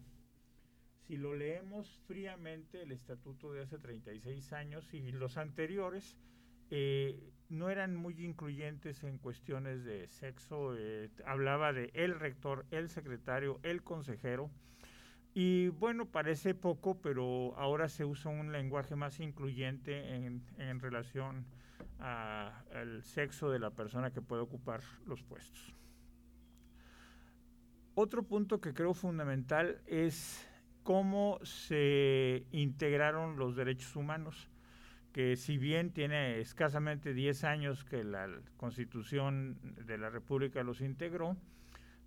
Si 1.09 1.17
lo 1.17 1.35
leemos 1.35 1.99
fríamente, 2.07 2.81
el 2.83 2.93
estatuto 2.93 3.53
de 3.53 3.63
hace 3.63 3.77
36 3.77 4.53
años 4.53 4.95
y 4.95 5.11
los 5.11 5.37
anteriores 5.37 6.17
eh, 6.71 7.33
no 7.49 7.71
eran 7.71 7.97
muy 7.97 8.25
incluyentes 8.25 9.03
en 9.03 9.19
cuestiones 9.19 9.85
de 9.85 10.07
sexo. 10.07 10.77
Eh, 10.79 11.11
hablaba 11.27 11.73
de 11.73 11.91
el 11.95 12.21
rector, 12.21 12.67
el 12.71 12.89
secretario, 12.89 13.59
el 13.65 13.83
consejero. 13.83 14.49
Y 15.35 15.69
bueno, 15.69 16.07
parece 16.07 16.55
poco, 16.55 17.01
pero 17.03 17.53
ahora 17.57 17.89
se 17.89 18.05
usa 18.05 18.31
un 18.31 18.53
lenguaje 18.53 18.95
más 18.95 19.19
incluyente 19.19 20.15
en, 20.15 20.45
en 20.57 20.79
relación 20.79 21.47
al 21.99 23.03
sexo 23.03 23.51
de 23.51 23.59
la 23.59 23.71
persona 23.71 24.13
que 24.13 24.23
puede 24.23 24.43
ocupar 24.43 24.83
los 25.05 25.25
puestos. 25.25 25.82
Otro 27.95 28.23
punto 28.23 28.61
que 28.61 28.73
creo 28.73 28.95
fundamental 28.95 29.83
es 29.87 30.49
cómo 30.83 31.39
se 31.43 32.47
integraron 32.51 33.37
los 33.37 33.55
derechos 33.55 33.95
humanos, 33.97 34.49
que 35.13 35.37
si 35.37 35.59
bien 35.59 35.93
tiene 35.93 36.41
escasamente 36.41 37.13
10 37.13 37.45
años 37.45 37.85
que 37.85 38.03
la 38.03 38.31
Constitución 38.57 39.59
de 39.87 39.99
la 39.99 40.09
República 40.09 40.63
los 40.63 40.81
integró, 40.81 41.37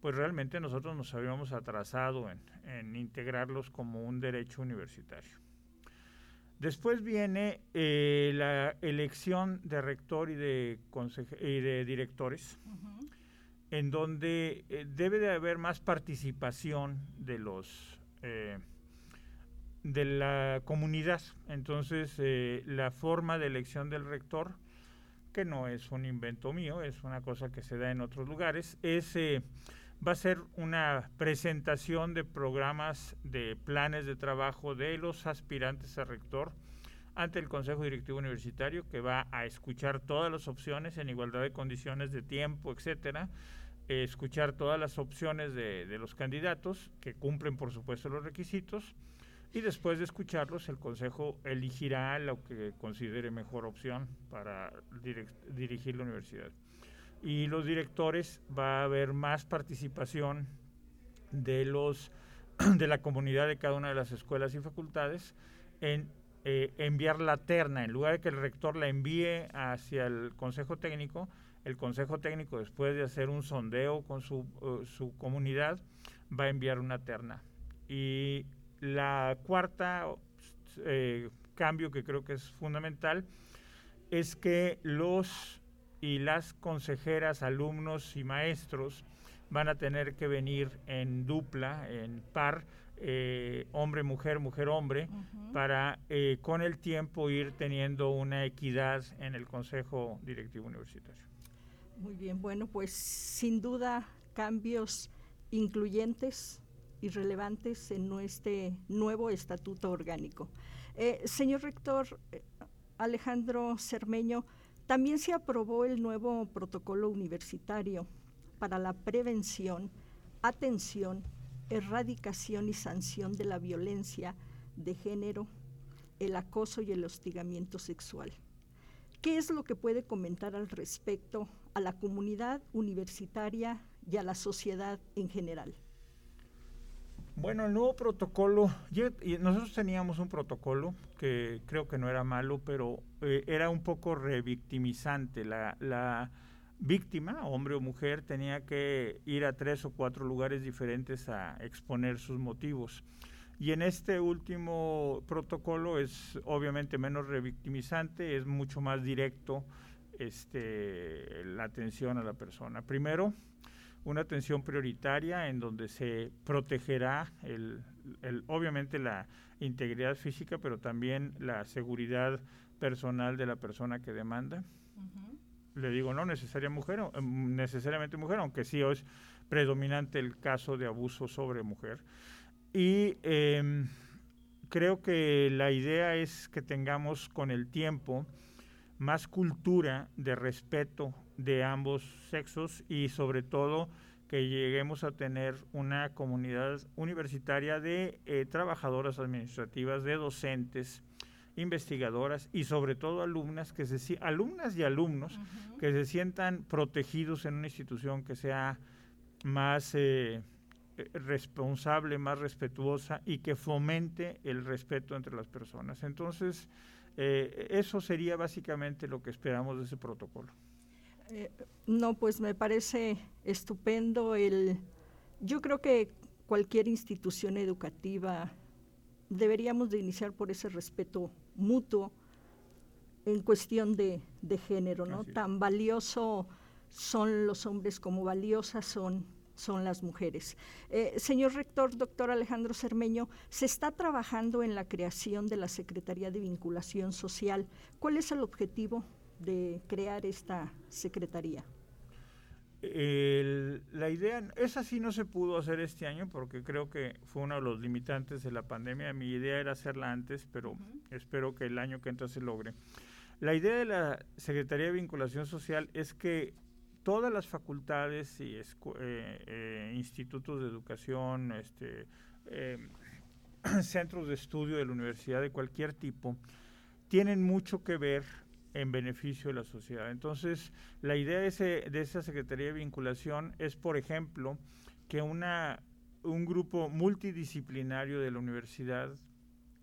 pues 0.01 0.15
realmente 0.15 0.59
nosotros 0.59 0.95
nos 0.95 1.13
habíamos 1.13 1.53
atrasado 1.53 2.31
en, 2.63 2.95
integrarlos 2.95 3.69
como 3.69 4.03
un 4.03 4.19
derecho 4.19 4.63
universitario. 4.63 5.37
Después 6.57 7.03
viene 7.03 7.61
eh, 7.75 8.31
la 8.33 8.75
elección 8.81 9.61
de 9.63 9.81
rector 9.81 10.31
y 10.31 10.35
de, 10.35 10.79
y 11.41 11.59
de 11.59 11.85
directores 11.85 12.57
en 13.71 13.91
donde 13.91 14.65
eh, 14.69 14.85
debe 14.87 15.19
de 15.19 15.31
haber 15.31 15.57
más 15.57 15.79
participación 15.79 16.99
de 17.17 17.39
los 17.39 17.99
eh, 18.21 18.59
de 19.83 20.05
la 20.05 20.61
comunidad. 20.65 21.21
Entonces, 21.47 22.15
eh, 22.17 22.63
la 22.65 22.89
forma 22.91 23.37
de 23.37 23.47
elección 23.47 23.89
del 23.89 24.05
rector, 24.05 24.53
que 25.31 25.45
no 25.45 25.67
es 25.67 25.91
un 25.91 26.05
invento 26.05 26.53
mío, 26.53 26.81
es 26.81 27.03
una 27.03 27.21
cosa 27.21 27.51
que 27.51 27.61
se 27.61 27.77
da 27.77 27.91
en 27.91 28.01
otros 28.01 28.27
lugares, 28.27 28.77
es 28.81 29.15
va 30.05 30.11
a 30.11 30.15
ser 30.15 30.39
una 30.55 31.11
presentación 31.17 32.13
de 32.13 32.23
programas 32.23 33.15
de 33.23 33.55
planes 33.55 34.05
de 34.05 34.15
trabajo 34.15 34.75
de 34.75 34.97
los 34.97 35.27
aspirantes 35.27 35.97
a 35.97 36.05
rector 36.05 36.51
ante 37.15 37.39
el 37.39 37.49
Consejo 37.49 37.83
Directivo 37.83 38.19
Universitario 38.19 38.87
que 38.89 39.01
va 39.01 39.27
a 39.31 39.45
escuchar 39.45 40.01
todas 40.01 40.31
las 40.31 40.47
opciones 40.47 40.97
en 40.97 41.09
igualdad 41.09 41.41
de 41.41 41.51
condiciones 41.51 42.11
de 42.11 42.21
tiempo, 42.21 42.71
etcétera, 42.73 43.29
escuchar 43.87 44.53
todas 44.53 44.79
las 44.79 44.97
opciones 44.97 45.53
de, 45.53 45.85
los 45.97 46.15
candidatos 46.15 46.91
que 46.99 47.13
cumplen 47.13 47.55
por 47.55 47.71
supuesto 47.71 48.09
los 48.09 48.23
requisitos 48.23 48.95
y 49.53 49.61
después 49.61 49.97
de 49.97 50.03
escucharlos 50.03 50.67
el 50.67 50.77
consejo 50.77 51.37
elegirá 51.45 52.19
lo 52.19 52.43
que 52.43 52.73
considere 52.77 53.31
mejor 53.31 53.65
opción 53.65 54.07
para 54.29 54.73
dirigir 55.53 55.95
la 55.95 56.03
universidad. 56.03 56.51
Y 57.23 57.47
los 57.47 57.65
directores 57.65 58.41
va 58.57 58.81
a 58.81 58.83
haber 58.83 59.13
más 59.13 59.45
participación 59.45 60.47
de 61.31 61.63
los 61.63 62.11
de 62.77 62.87
la 62.87 62.97
comunidad 62.97 63.47
de 63.47 63.57
cada 63.57 63.75
una 63.75 63.89
de 63.89 63.95
las 63.95 64.11
escuelas 64.11 64.53
y 64.55 64.59
facultades 64.59 65.35
en 65.79 66.09
eh, 66.45 66.73
enviar 66.77 67.19
la 67.19 67.37
terna 67.37 67.83
en 67.83 67.91
lugar 67.91 68.13
de 68.13 68.19
que 68.19 68.29
el 68.29 68.37
rector 68.37 68.77
la 68.77 68.87
envíe 68.87 69.47
hacia 69.53 70.07
el 70.07 70.31
consejo 70.37 70.77
técnico 70.77 71.27
el 71.65 71.77
Consejo 71.77 72.19
Técnico, 72.19 72.59
después 72.59 72.95
de 72.95 73.03
hacer 73.03 73.29
un 73.29 73.41
sondeo 73.41 74.03
con 74.03 74.21
su, 74.21 74.45
uh, 74.61 74.85
su 74.85 75.17
comunidad, 75.17 75.79
va 76.31 76.45
a 76.45 76.49
enviar 76.49 76.79
una 76.79 76.99
terna. 76.99 77.41
Y 77.89 78.45
la 78.79 79.35
cuarta 79.43 80.05
eh, 80.85 81.29
cambio 81.55 81.89
que 81.91 82.03
creo 82.03 82.23
que 82.23 82.33
es 82.33 82.51
fundamental 82.51 83.25
es 84.11 84.35
que 84.35 84.77
los 84.83 85.59
y 86.01 86.19
las 86.19 86.53
consejeras, 86.53 87.41
alumnos 87.41 88.15
y 88.15 88.23
maestros 88.23 89.03
van 89.49 89.67
a 89.67 89.75
tener 89.75 90.13
que 90.13 90.27
venir 90.27 90.69
en 90.85 91.25
dupla, 91.25 91.89
en 91.89 92.21
par, 92.31 92.63
eh, 92.97 93.67
hombre, 93.71 94.03
mujer, 94.03 94.39
mujer, 94.39 94.69
hombre, 94.69 95.09
para 95.53 95.99
eh, 96.09 96.37
con 96.41 96.61
el 96.61 96.77
tiempo 96.77 97.29
ir 97.29 97.53
teniendo 97.53 98.11
una 98.11 98.45
equidad 98.45 99.03
en 99.19 99.35
el 99.35 99.45
Consejo 99.45 100.19
Directivo 100.23 100.67
Universitario. 100.67 101.23
Muy 101.97 102.15
bien, 102.15 102.41
bueno, 102.41 102.67
pues 102.67 102.91
sin 102.91 103.61
duda 103.61 104.07
cambios 104.33 105.09
incluyentes 105.51 106.61
y 107.01 107.09
relevantes 107.09 107.91
en 107.91 108.09
nuestro 108.09 108.51
nuevo 108.89 109.29
estatuto 109.29 109.91
orgánico. 109.91 110.49
Eh, 110.95 111.21
señor 111.25 111.61
rector 111.61 112.19
Alejandro 112.97 113.77
Cermeño, 113.77 114.45
también 114.87 115.19
se 115.19 115.33
aprobó 115.33 115.85
el 115.85 116.01
nuevo 116.01 116.45
protocolo 116.45 117.09
universitario 117.09 118.07
para 118.59 118.79
la 118.79 118.93
prevención, 118.93 119.91
atención 120.41 121.23
erradicación 121.69 122.69
y 122.69 122.73
sanción 122.73 123.33
de 123.33 123.45
la 123.45 123.59
violencia 123.59 124.35
de 124.75 124.93
género, 124.93 125.47
el 126.19 126.35
acoso 126.35 126.81
y 126.81 126.91
el 126.91 127.03
hostigamiento 127.03 127.79
sexual. 127.79 128.33
¿Qué 129.21 129.37
es 129.37 129.49
lo 129.49 129.63
que 129.63 129.75
puede 129.75 130.03
comentar 130.03 130.55
al 130.55 130.69
respecto 130.69 131.49
a 131.73 131.79
la 131.79 131.93
comunidad 131.93 132.61
universitaria 132.73 133.81
y 134.09 134.17
a 134.17 134.23
la 134.23 134.35
sociedad 134.35 134.99
en 135.15 135.29
general? 135.29 135.75
Bueno, 137.35 137.65
el 137.65 137.73
nuevo 137.73 137.95
protocolo, 137.95 138.69
nosotros 139.41 139.73
teníamos 139.73 140.19
un 140.19 140.29
protocolo 140.29 140.95
que 141.17 141.61
creo 141.65 141.87
que 141.87 141.97
no 141.97 142.09
era 142.09 142.23
malo, 142.23 142.61
pero 142.63 143.03
eh, 143.21 143.43
era 143.47 143.69
un 143.69 143.83
poco 143.83 144.15
revictimizante. 144.15 145.43
La, 145.43 145.75
la, 145.81 146.31
víctima, 146.79 147.45
hombre 147.45 147.75
o 147.75 147.81
mujer, 147.81 148.21
tenía 148.21 148.65
que 148.65 149.19
ir 149.25 149.45
a 149.45 149.53
tres 149.53 149.85
o 149.85 149.91
cuatro 149.91 150.25
lugares 150.25 150.63
diferentes 150.63 151.29
a 151.29 151.57
exponer 151.61 152.19
sus 152.19 152.39
motivos. 152.39 153.03
Y 153.57 153.71
en 153.71 153.81
este 153.81 154.19
último 154.19 155.23
protocolo 155.27 155.97
es 155.97 156.37
obviamente 156.43 156.97
menos 156.97 157.27
revictimizante, 157.27 158.35
es 158.35 158.45
mucho 158.45 158.81
más 158.81 159.03
directo 159.03 159.63
este, 160.19 161.45
la 161.45 161.63
atención 161.63 162.17
a 162.17 162.23
la 162.23 162.33
persona. 162.33 162.81
Primero, 162.81 163.33
una 164.03 164.21
atención 164.21 164.61
prioritaria 164.61 165.47
en 165.47 165.59
donde 165.59 165.87
se 165.87 166.31
protegerá 166.43 167.31
el, 167.43 167.81
obviamente 168.47 168.99
la 168.99 169.27
integridad 169.59 170.15
física, 170.15 170.57
pero 170.57 170.77
también 170.77 171.33
la 171.39 171.63
seguridad 171.65 172.41
personal 172.79 173.37
de 173.37 173.45
la 173.45 173.55
persona 173.55 174.01
que 174.01 174.11
demanda 174.11 174.63
le 175.75 175.89
digo 175.89 176.13
no 176.13 176.25
necesaria 176.25 176.69
mujer, 176.69 176.99
em, 177.13 177.55
necesariamente 177.55 178.17
mujer, 178.17 178.39
aunque 178.39 178.63
sí 178.63 178.81
es 178.81 179.05
predominante 179.49 180.19
el 180.19 180.37
caso 180.39 180.77
de 180.77 180.87
abuso 180.87 181.27
sobre 181.27 181.63
mujer. 181.63 181.99
Y 182.73 183.17
em, 183.23 183.87
creo 184.69 185.01
que 185.01 185.49
la 185.51 185.71
idea 185.71 186.15
es 186.15 186.49
que 186.49 186.61
tengamos 186.61 187.29
con 187.29 187.51
el 187.51 187.67
tiempo 187.67 188.25
más 188.97 189.27
cultura 189.27 190.09
de 190.17 190.35
respeto 190.35 191.13
de 191.37 191.63
ambos 191.63 192.03
sexos 192.29 192.83
y 192.87 193.09
sobre 193.09 193.43
todo 193.43 193.89
que 194.27 194.47
lleguemos 194.47 195.03
a 195.03 195.11
tener 195.11 195.55
una 195.71 196.09
comunidad 196.09 196.81
universitaria 196.95 197.79
de 197.79 198.19
eh, 198.25 198.45
trabajadoras 198.49 199.19
administrativas, 199.19 200.03
de 200.03 200.15
docentes, 200.15 201.03
investigadoras 201.55 202.49
y 202.51 202.65
sobre 202.65 202.95
todo 202.95 203.21
alumnas 203.21 203.73
que 203.73 203.85
se 203.85 204.17
alumnas 204.21 204.77
y 204.77 204.83
alumnos 204.83 205.39
que 205.79 205.91
se 205.91 206.05
sientan 206.05 206.63
protegidos 206.63 207.45
en 207.45 207.55
una 207.55 207.67
institución 207.67 208.23
que 208.23 208.35
sea 208.35 208.77
más 209.43 209.93
eh, 209.95 210.41
eh, 210.97 211.09
responsable, 211.13 212.17
más 212.17 212.39
respetuosa 212.39 213.21
y 213.25 213.39
que 213.39 213.55
fomente 213.55 214.39
el 214.43 214.65
respeto 214.65 215.15
entre 215.15 215.35
las 215.35 215.47
personas. 215.47 216.03
Entonces, 216.03 216.67
eh, 217.17 217.67
eso 217.69 218.01
sería 218.01 218.35
básicamente 218.35 219.07
lo 219.07 219.21
que 219.21 219.29
esperamos 219.29 219.77
de 219.77 219.85
ese 219.85 219.97
protocolo. 219.97 220.51
no, 221.87 222.13
pues 222.15 222.41
me 222.41 222.53
parece 222.53 223.17
estupendo 223.43 224.35
el. 224.35 224.77
Yo 225.41 225.61
creo 225.61 225.79
que 225.79 226.11
cualquier 226.47 226.87
institución 226.87 227.57
educativa 227.57 228.51
deberíamos 229.29 229.89
de 229.89 229.99
iniciar 229.99 230.33
por 230.33 230.51
ese 230.51 230.69
respeto 230.69 231.31
mutuo 231.55 232.11
en 233.25 233.41
cuestión 233.41 233.95
de, 233.95 234.21
género, 234.67 235.05
¿no? 235.05 235.23
Tan 235.23 235.59
valioso 235.59 236.47
son 236.89 237.47
los 237.47 237.65
hombres 237.65 237.99
como 237.99 238.23
valiosas 238.23 238.85
son, 238.85 239.25
son 239.55 239.83
las 239.83 240.03
mujeres. 240.03 240.55
Eh, 240.89 241.15
señor 241.17 241.53
rector, 241.53 241.97
doctor 241.97 242.29
Alejandro 242.29 242.73
Cermeño, 242.73 243.27
se 243.49 243.65
está 243.65 243.91
trabajando 243.91 244.63
en 244.63 244.75
la 244.75 244.87
creación 244.87 245.47
de 245.47 245.57
la 245.57 245.67
Secretaría 245.67 246.31
de 246.31 246.39
Vinculación 246.39 247.11
Social. 247.11 247.67
¿Cuál 247.99 248.17
es 248.17 248.31
el 248.31 248.41
objetivo 248.41 249.03
de 249.39 249.81
crear 249.87 250.25
esta 250.25 250.71
secretaría? 250.87 251.65
La 253.91 254.09
idea, 254.09 254.47
esa 254.55 254.83
sí 254.83 254.99
no 254.99 255.11
se 255.11 255.25
pudo 255.25 255.57
hacer 255.57 255.79
este 255.79 256.07
año 256.07 256.29
porque 256.31 256.63
creo 256.63 256.89
que 256.89 257.15
fue 257.25 257.43
uno 257.43 257.55
de 257.55 257.61
los 257.61 257.79
limitantes 257.79 258.43
de 258.43 258.51
la 258.51 258.63
pandemia. 258.63 259.13
Mi 259.13 259.29
idea 259.29 259.59
era 259.59 259.73
hacerla 259.73 260.11
antes, 260.11 260.47
pero 260.51 260.77
espero 261.11 261.55
que 261.55 261.65
el 261.65 261.77
año 261.77 262.01
que 262.01 262.09
entra 262.09 262.27
se 262.27 262.41
logre. 262.41 262.73
La 263.39 263.53
idea 263.53 263.75
de 263.75 263.85
la 263.85 264.25
Secretaría 264.37 264.87
de 264.87 264.91
Vinculación 264.93 265.45
Social 265.45 265.89
es 265.93 266.13
que 266.13 266.53
todas 267.03 267.31
las 267.31 267.47
facultades 267.47 268.39
y 268.39 268.55
eh, 268.55 268.63
eh, 268.99 269.93
institutos 269.95 270.61
de 270.61 270.67
educación, 270.67 271.51
este, 271.51 272.07
em, 272.47 272.89
centros 273.83 274.27
de 274.27 274.33
estudio 274.33 274.77
de 274.77 274.85
la 274.85 274.91
universidad 274.91 275.41
de 275.41 275.51
cualquier 275.51 275.93
tipo, 275.93 276.35
tienen 277.07 277.43
mucho 277.43 277.83
que 277.83 277.97
ver 277.97 278.23
en 278.75 278.91
beneficio 278.91 279.47
de 279.47 279.53
la 279.53 279.63
sociedad. 279.63 280.11
Entonces, 280.11 280.71
la 281.01 281.15
idea 281.15 281.39
de, 281.39 281.47
ese, 281.47 281.89
de 281.89 282.01
esa 282.01 282.21
Secretaría 282.21 282.67
de 282.67 282.73
Vinculación 282.73 283.55
es, 283.57 283.75
por 283.75 283.97
ejemplo, 283.97 284.57
que 285.07 285.21
una, 285.21 285.79
un 286.23 286.45
grupo 286.45 286.89
multidisciplinario 286.89 288.19
de 288.19 288.31
la 288.31 288.39
universidad, 288.39 289.09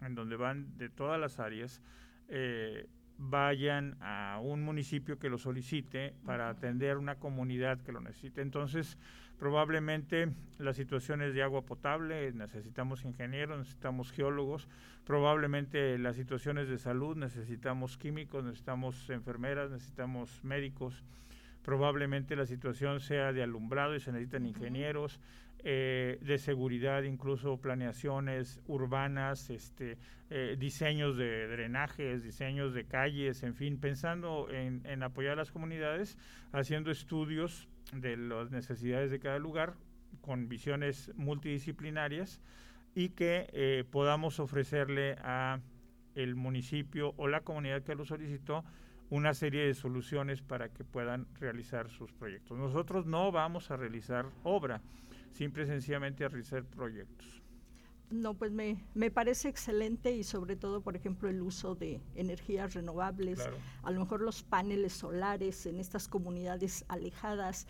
en 0.02 0.14
donde 0.14 0.36
van 0.36 0.76
de 0.76 0.90
todas 0.90 1.18
las 1.18 1.40
áreas, 1.40 1.82
eh, 2.28 2.86
vayan 3.16 3.96
a 4.00 4.38
un 4.42 4.62
municipio 4.62 5.18
que 5.18 5.30
lo 5.30 5.38
solicite 5.38 6.14
para 6.26 6.50
atender 6.50 6.98
una 6.98 7.16
comunidad 7.16 7.80
que 7.80 7.92
lo 7.92 8.00
necesite. 8.00 8.42
Entonces, 8.42 8.98
probablemente 9.38 10.28
las 10.58 10.76
situaciones 10.76 11.34
de 11.34 11.42
agua 11.42 11.62
potable, 11.62 12.32
necesitamos 12.32 13.04
ingenieros, 13.04 13.58
necesitamos 13.58 14.12
geólogos, 14.12 14.68
probablemente 15.04 15.98
las 15.98 16.16
situaciones 16.16 16.68
de 16.68 16.78
salud, 16.78 17.16
necesitamos 17.16 17.96
químicos, 17.98 18.44
necesitamos 18.44 19.10
enfermeras, 19.10 19.70
necesitamos 19.70 20.42
médicos, 20.44 21.02
probablemente 21.62 22.36
la 22.36 22.46
situación 22.46 23.00
sea 23.00 23.32
de 23.32 23.42
alumbrado 23.42 23.94
y 23.94 24.00
se 24.00 24.12
necesitan 24.12 24.46
ingenieros, 24.46 25.20
eh, 25.64 26.18
de 26.20 26.38
seguridad, 26.38 27.04
incluso 27.04 27.56
planeaciones 27.58 28.60
urbanas, 28.66 29.48
este, 29.48 29.96
eh, 30.28 30.56
diseños 30.58 31.16
de 31.16 31.46
drenajes, 31.46 32.24
diseños 32.24 32.74
de 32.74 32.84
calles, 32.84 33.44
en 33.44 33.54
fin, 33.54 33.78
pensando 33.78 34.48
en, 34.50 34.84
en 34.86 35.04
apoyar 35.04 35.34
a 35.34 35.36
las 35.36 35.52
comunidades, 35.52 36.18
haciendo 36.50 36.90
estudios 36.90 37.68
de 37.92 38.16
las 38.16 38.50
necesidades 38.50 39.12
de 39.12 39.20
cada 39.20 39.38
lugar 39.38 39.74
con 40.20 40.48
visiones 40.48 41.12
multidisciplinarias 41.14 42.40
y 42.94 43.10
que 43.10 43.48
eh, 43.52 43.84
podamos 43.90 44.40
ofrecerle 44.40 45.16
a 45.22 45.60
el 46.14 46.34
municipio 46.34 47.14
o 47.16 47.28
la 47.28 47.40
comunidad 47.40 47.82
que 47.82 47.94
lo 47.94 48.04
solicitó 48.04 48.64
una 49.12 49.34
serie 49.34 49.66
de 49.66 49.74
soluciones 49.74 50.40
para 50.40 50.70
que 50.70 50.84
puedan 50.84 51.26
realizar 51.38 51.90
sus 51.90 52.10
proyectos. 52.14 52.56
Nosotros 52.56 53.04
no 53.04 53.30
vamos 53.30 53.70
a 53.70 53.76
realizar 53.76 54.24
obra, 54.42 54.80
simple 55.32 55.64
y 55.64 55.66
sencillamente 55.66 56.24
a 56.24 56.28
realizar 56.28 56.64
proyectos. 56.64 57.42
No, 58.08 58.32
pues 58.32 58.52
me, 58.52 58.82
me, 58.94 59.10
parece 59.10 59.50
excelente 59.50 60.12
y 60.12 60.24
sobre 60.24 60.56
todo, 60.56 60.80
por 60.80 60.96
ejemplo, 60.96 61.28
el 61.28 61.42
uso 61.42 61.74
de 61.74 62.00
energías 62.14 62.72
renovables, 62.72 63.46
a 63.82 63.90
lo 63.90 64.00
mejor 64.00 64.22
los 64.22 64.42
paneles 64.42 64.94
solares 64.94 65.66
en 65.66 65.78
estas 65.78 66.08
comunidades 66.08 66.86
alejadas 66.88 67.66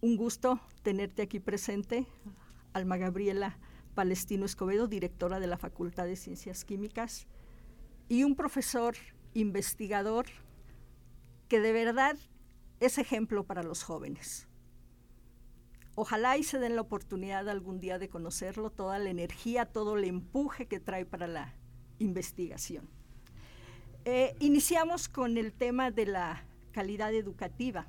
Un 0.00 0.16
gusto 0.16 0.60
tenerte 0.82 1.22
aquí 1.22 1.40
presente, 1.40 2.06
Alma 2.72 2.96
Gabriela 2.96 3.58
Palestino 3.94 4.46
Escobedo, 4.46 4.86
directora 4.86 5.40
de 5.40 5.48
la 5.48 5.58
Facultad 5.58 6.06
de 6.06 6.16
Ciencias 6.16 6.64
Químicas, 6.64 7.26
y 8.08 8.24
un 8.24 8.36
profesor 8.36 8.96
investigador 9.34 10.26
que 11.48 11.60
de 11.60 11.72
verdad 11.72 12.16
es 12.80 12.98
ejemplo 12.98 13.44
para 13.44 13.62
los 13.62 13.82
jóvenes. 13.82 14.47
Ojalá 16.00 16.38
y 16.38 16.44
se 16.44 16.60
den 16.60 16.76
la 16.76 16.82
oportunidad 16.82 17.48
algún 17.48 17.80
día 17.80 17.98
de 17.98 18.08
conocerlo, 18.08 18.70
toda 18.70 19.00
la 19.00 19.10
energía, 19.10 19.66
todo 19.66 19.98
el 19.98 20.04
empuje 20.04 20.68
que 20.68 20.78
trae 20.78 21.04
para 21.04 21.26
la 21.26 21.56
investigación. 21.98 22.88
Eh, 24.04 24.36
iniciamos 24.38 25.08
con 25.08 25.36
el 25.36 25.52
tema 25.52 25.90
de 25.90 26.06
la 26.06 26.46
calidad 26.70 27.12
educativa. 27.12 27.88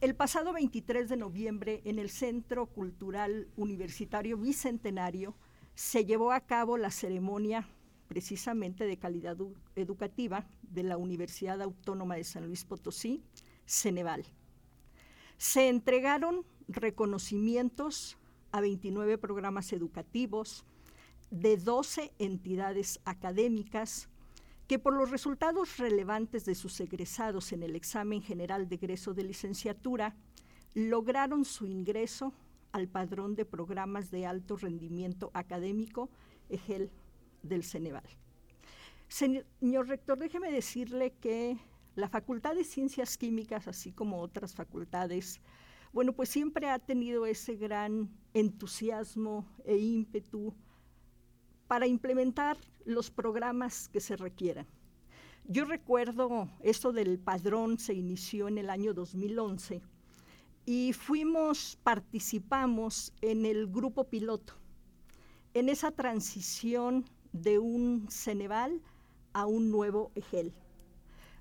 El 0.00 0.16
pasado 0.16 0.52
23 0.54 1.08
de 1.08 1.16
noviembre, 1.16 1.82
en 1.84 2.00
el 2.00 2.10
Centro 2.10 2.66
Cultural 2.66 3.46
Universitario 3.54 4.36
Bicentenario, 4.36 5.36
se 5.76 6.04
llevó 6.04 6.32
a 6.32 6.40
cabo 6.40 6.78
la 6.78 6.90
ceremonia 6.90 7.68
precisamente 8.08 8.86
de 8.86 8.96
calidad 8.96 9.36
educativa 9.76 10.48
de 10.62 10.82
la 10.82 10.96
Universidad 10.96 11.62
Autónoma 11.62 12.16
de 12.16 12.24
San 12.24 12.48
Luis 12.48 12.64
Potosí, 12.64 13.22
Ceneval. 13.66 14.24
Se 15.36 15.68
entregaron 15.68 16.44
reconocimientos 16.68 18.16
a 18.52 18.60
29 18.60 19.18
programas 19.18 19.72
educativos 19.72 20.64
de 21.30 21.56
12 21.56 22.12
entidades 22.18 23.00
académicas 23.04 24.08
que 24.66 24.78
por 24.78 24.94
los 24.94 25.10
resultados 25.10 25.76
relevantes 25.76 26.44
de 26.44 26.54
sus 26.54 26.80
egresados 26.80 27.52
en 27.52 27.62
el 27.62 27.76
examen 27.76 28.22
general 28.22 28.68
de 28.68 28.76
egreso 28.76 29.12
de 29.12 29.24
licenciatura 29.24 30.16
lograron 30.74 31.44
su 31.44 31.66
ingreso 31.66 32.32
al 32.72 32.88
padrón 32.88 33.36
de 33.36 33.44
programas 33.44 34.10
de 34.10 34.26
alto 34.26 34.56
rendimiento 34.56 35.30
académico 35.34 36.08
EGEL 36.48 36.90
del 37.42 37.62
Ceneval. 37.62 38.04
Señor 39.08 39.86
rector, 39.86 40.18
déjeme 40.18 40.50
decirle 40.50 41.12
que 41.20 41.58
la 41.94 42.08
Facultad 42.08 42.54
de 42.54 42.64
Ciencias 42.64 43.16
Químicas, 43.16 43.68
así 43.68 43.92
como 43.92 44.20
otras 44.20 44.54
facultades, 44.54 45.40
bueno, 45.94 46.12
pues 46.12 46.28
siempre 46.28 46.68
ha 46.68 46.80
tenido 46.80 47.24
ese 47.24 47.54
gran 47.54 48.10
entusiasmo 48.34 49.46
e 49.64 49.76
ímpetu 49.76 50.52
para 51.68 51.86
implementar 51.86 52.58
los 52.84 53.12
programas 53.12 53.88
que 53.88 54.00
se 54.00 54.16
requieran. 54.16 54.66
Yo 55.44 55.64
recuerdo 55.64 56.50
esto 56.64 56.92
del 56.92 57.20
padrón 57.20 57.78
se 57.78 57.94
inició 57.94 58.48
en 58.48 58.58
el 58.58 58.70
año 58.70 58.92
2011 58.92 59.82
y 60.66 60.92
fuimos, 60.94 61.78
participamos 61.84 63.12
en 63.20 63.46
el 63.46 63.68
grupo 63.68 64.02
piloto, 64.02 64.54
en 65.54 65.68
esa 65.68 65.92
transición 65.92 67.04
de 67.32 67.60
un 67.60 68.08
Ceneval 68.10 68.82
a 69.32 69.46
un 69.46 69.70
nuevo 69.70 70.10
EGEL. 70.16 70.52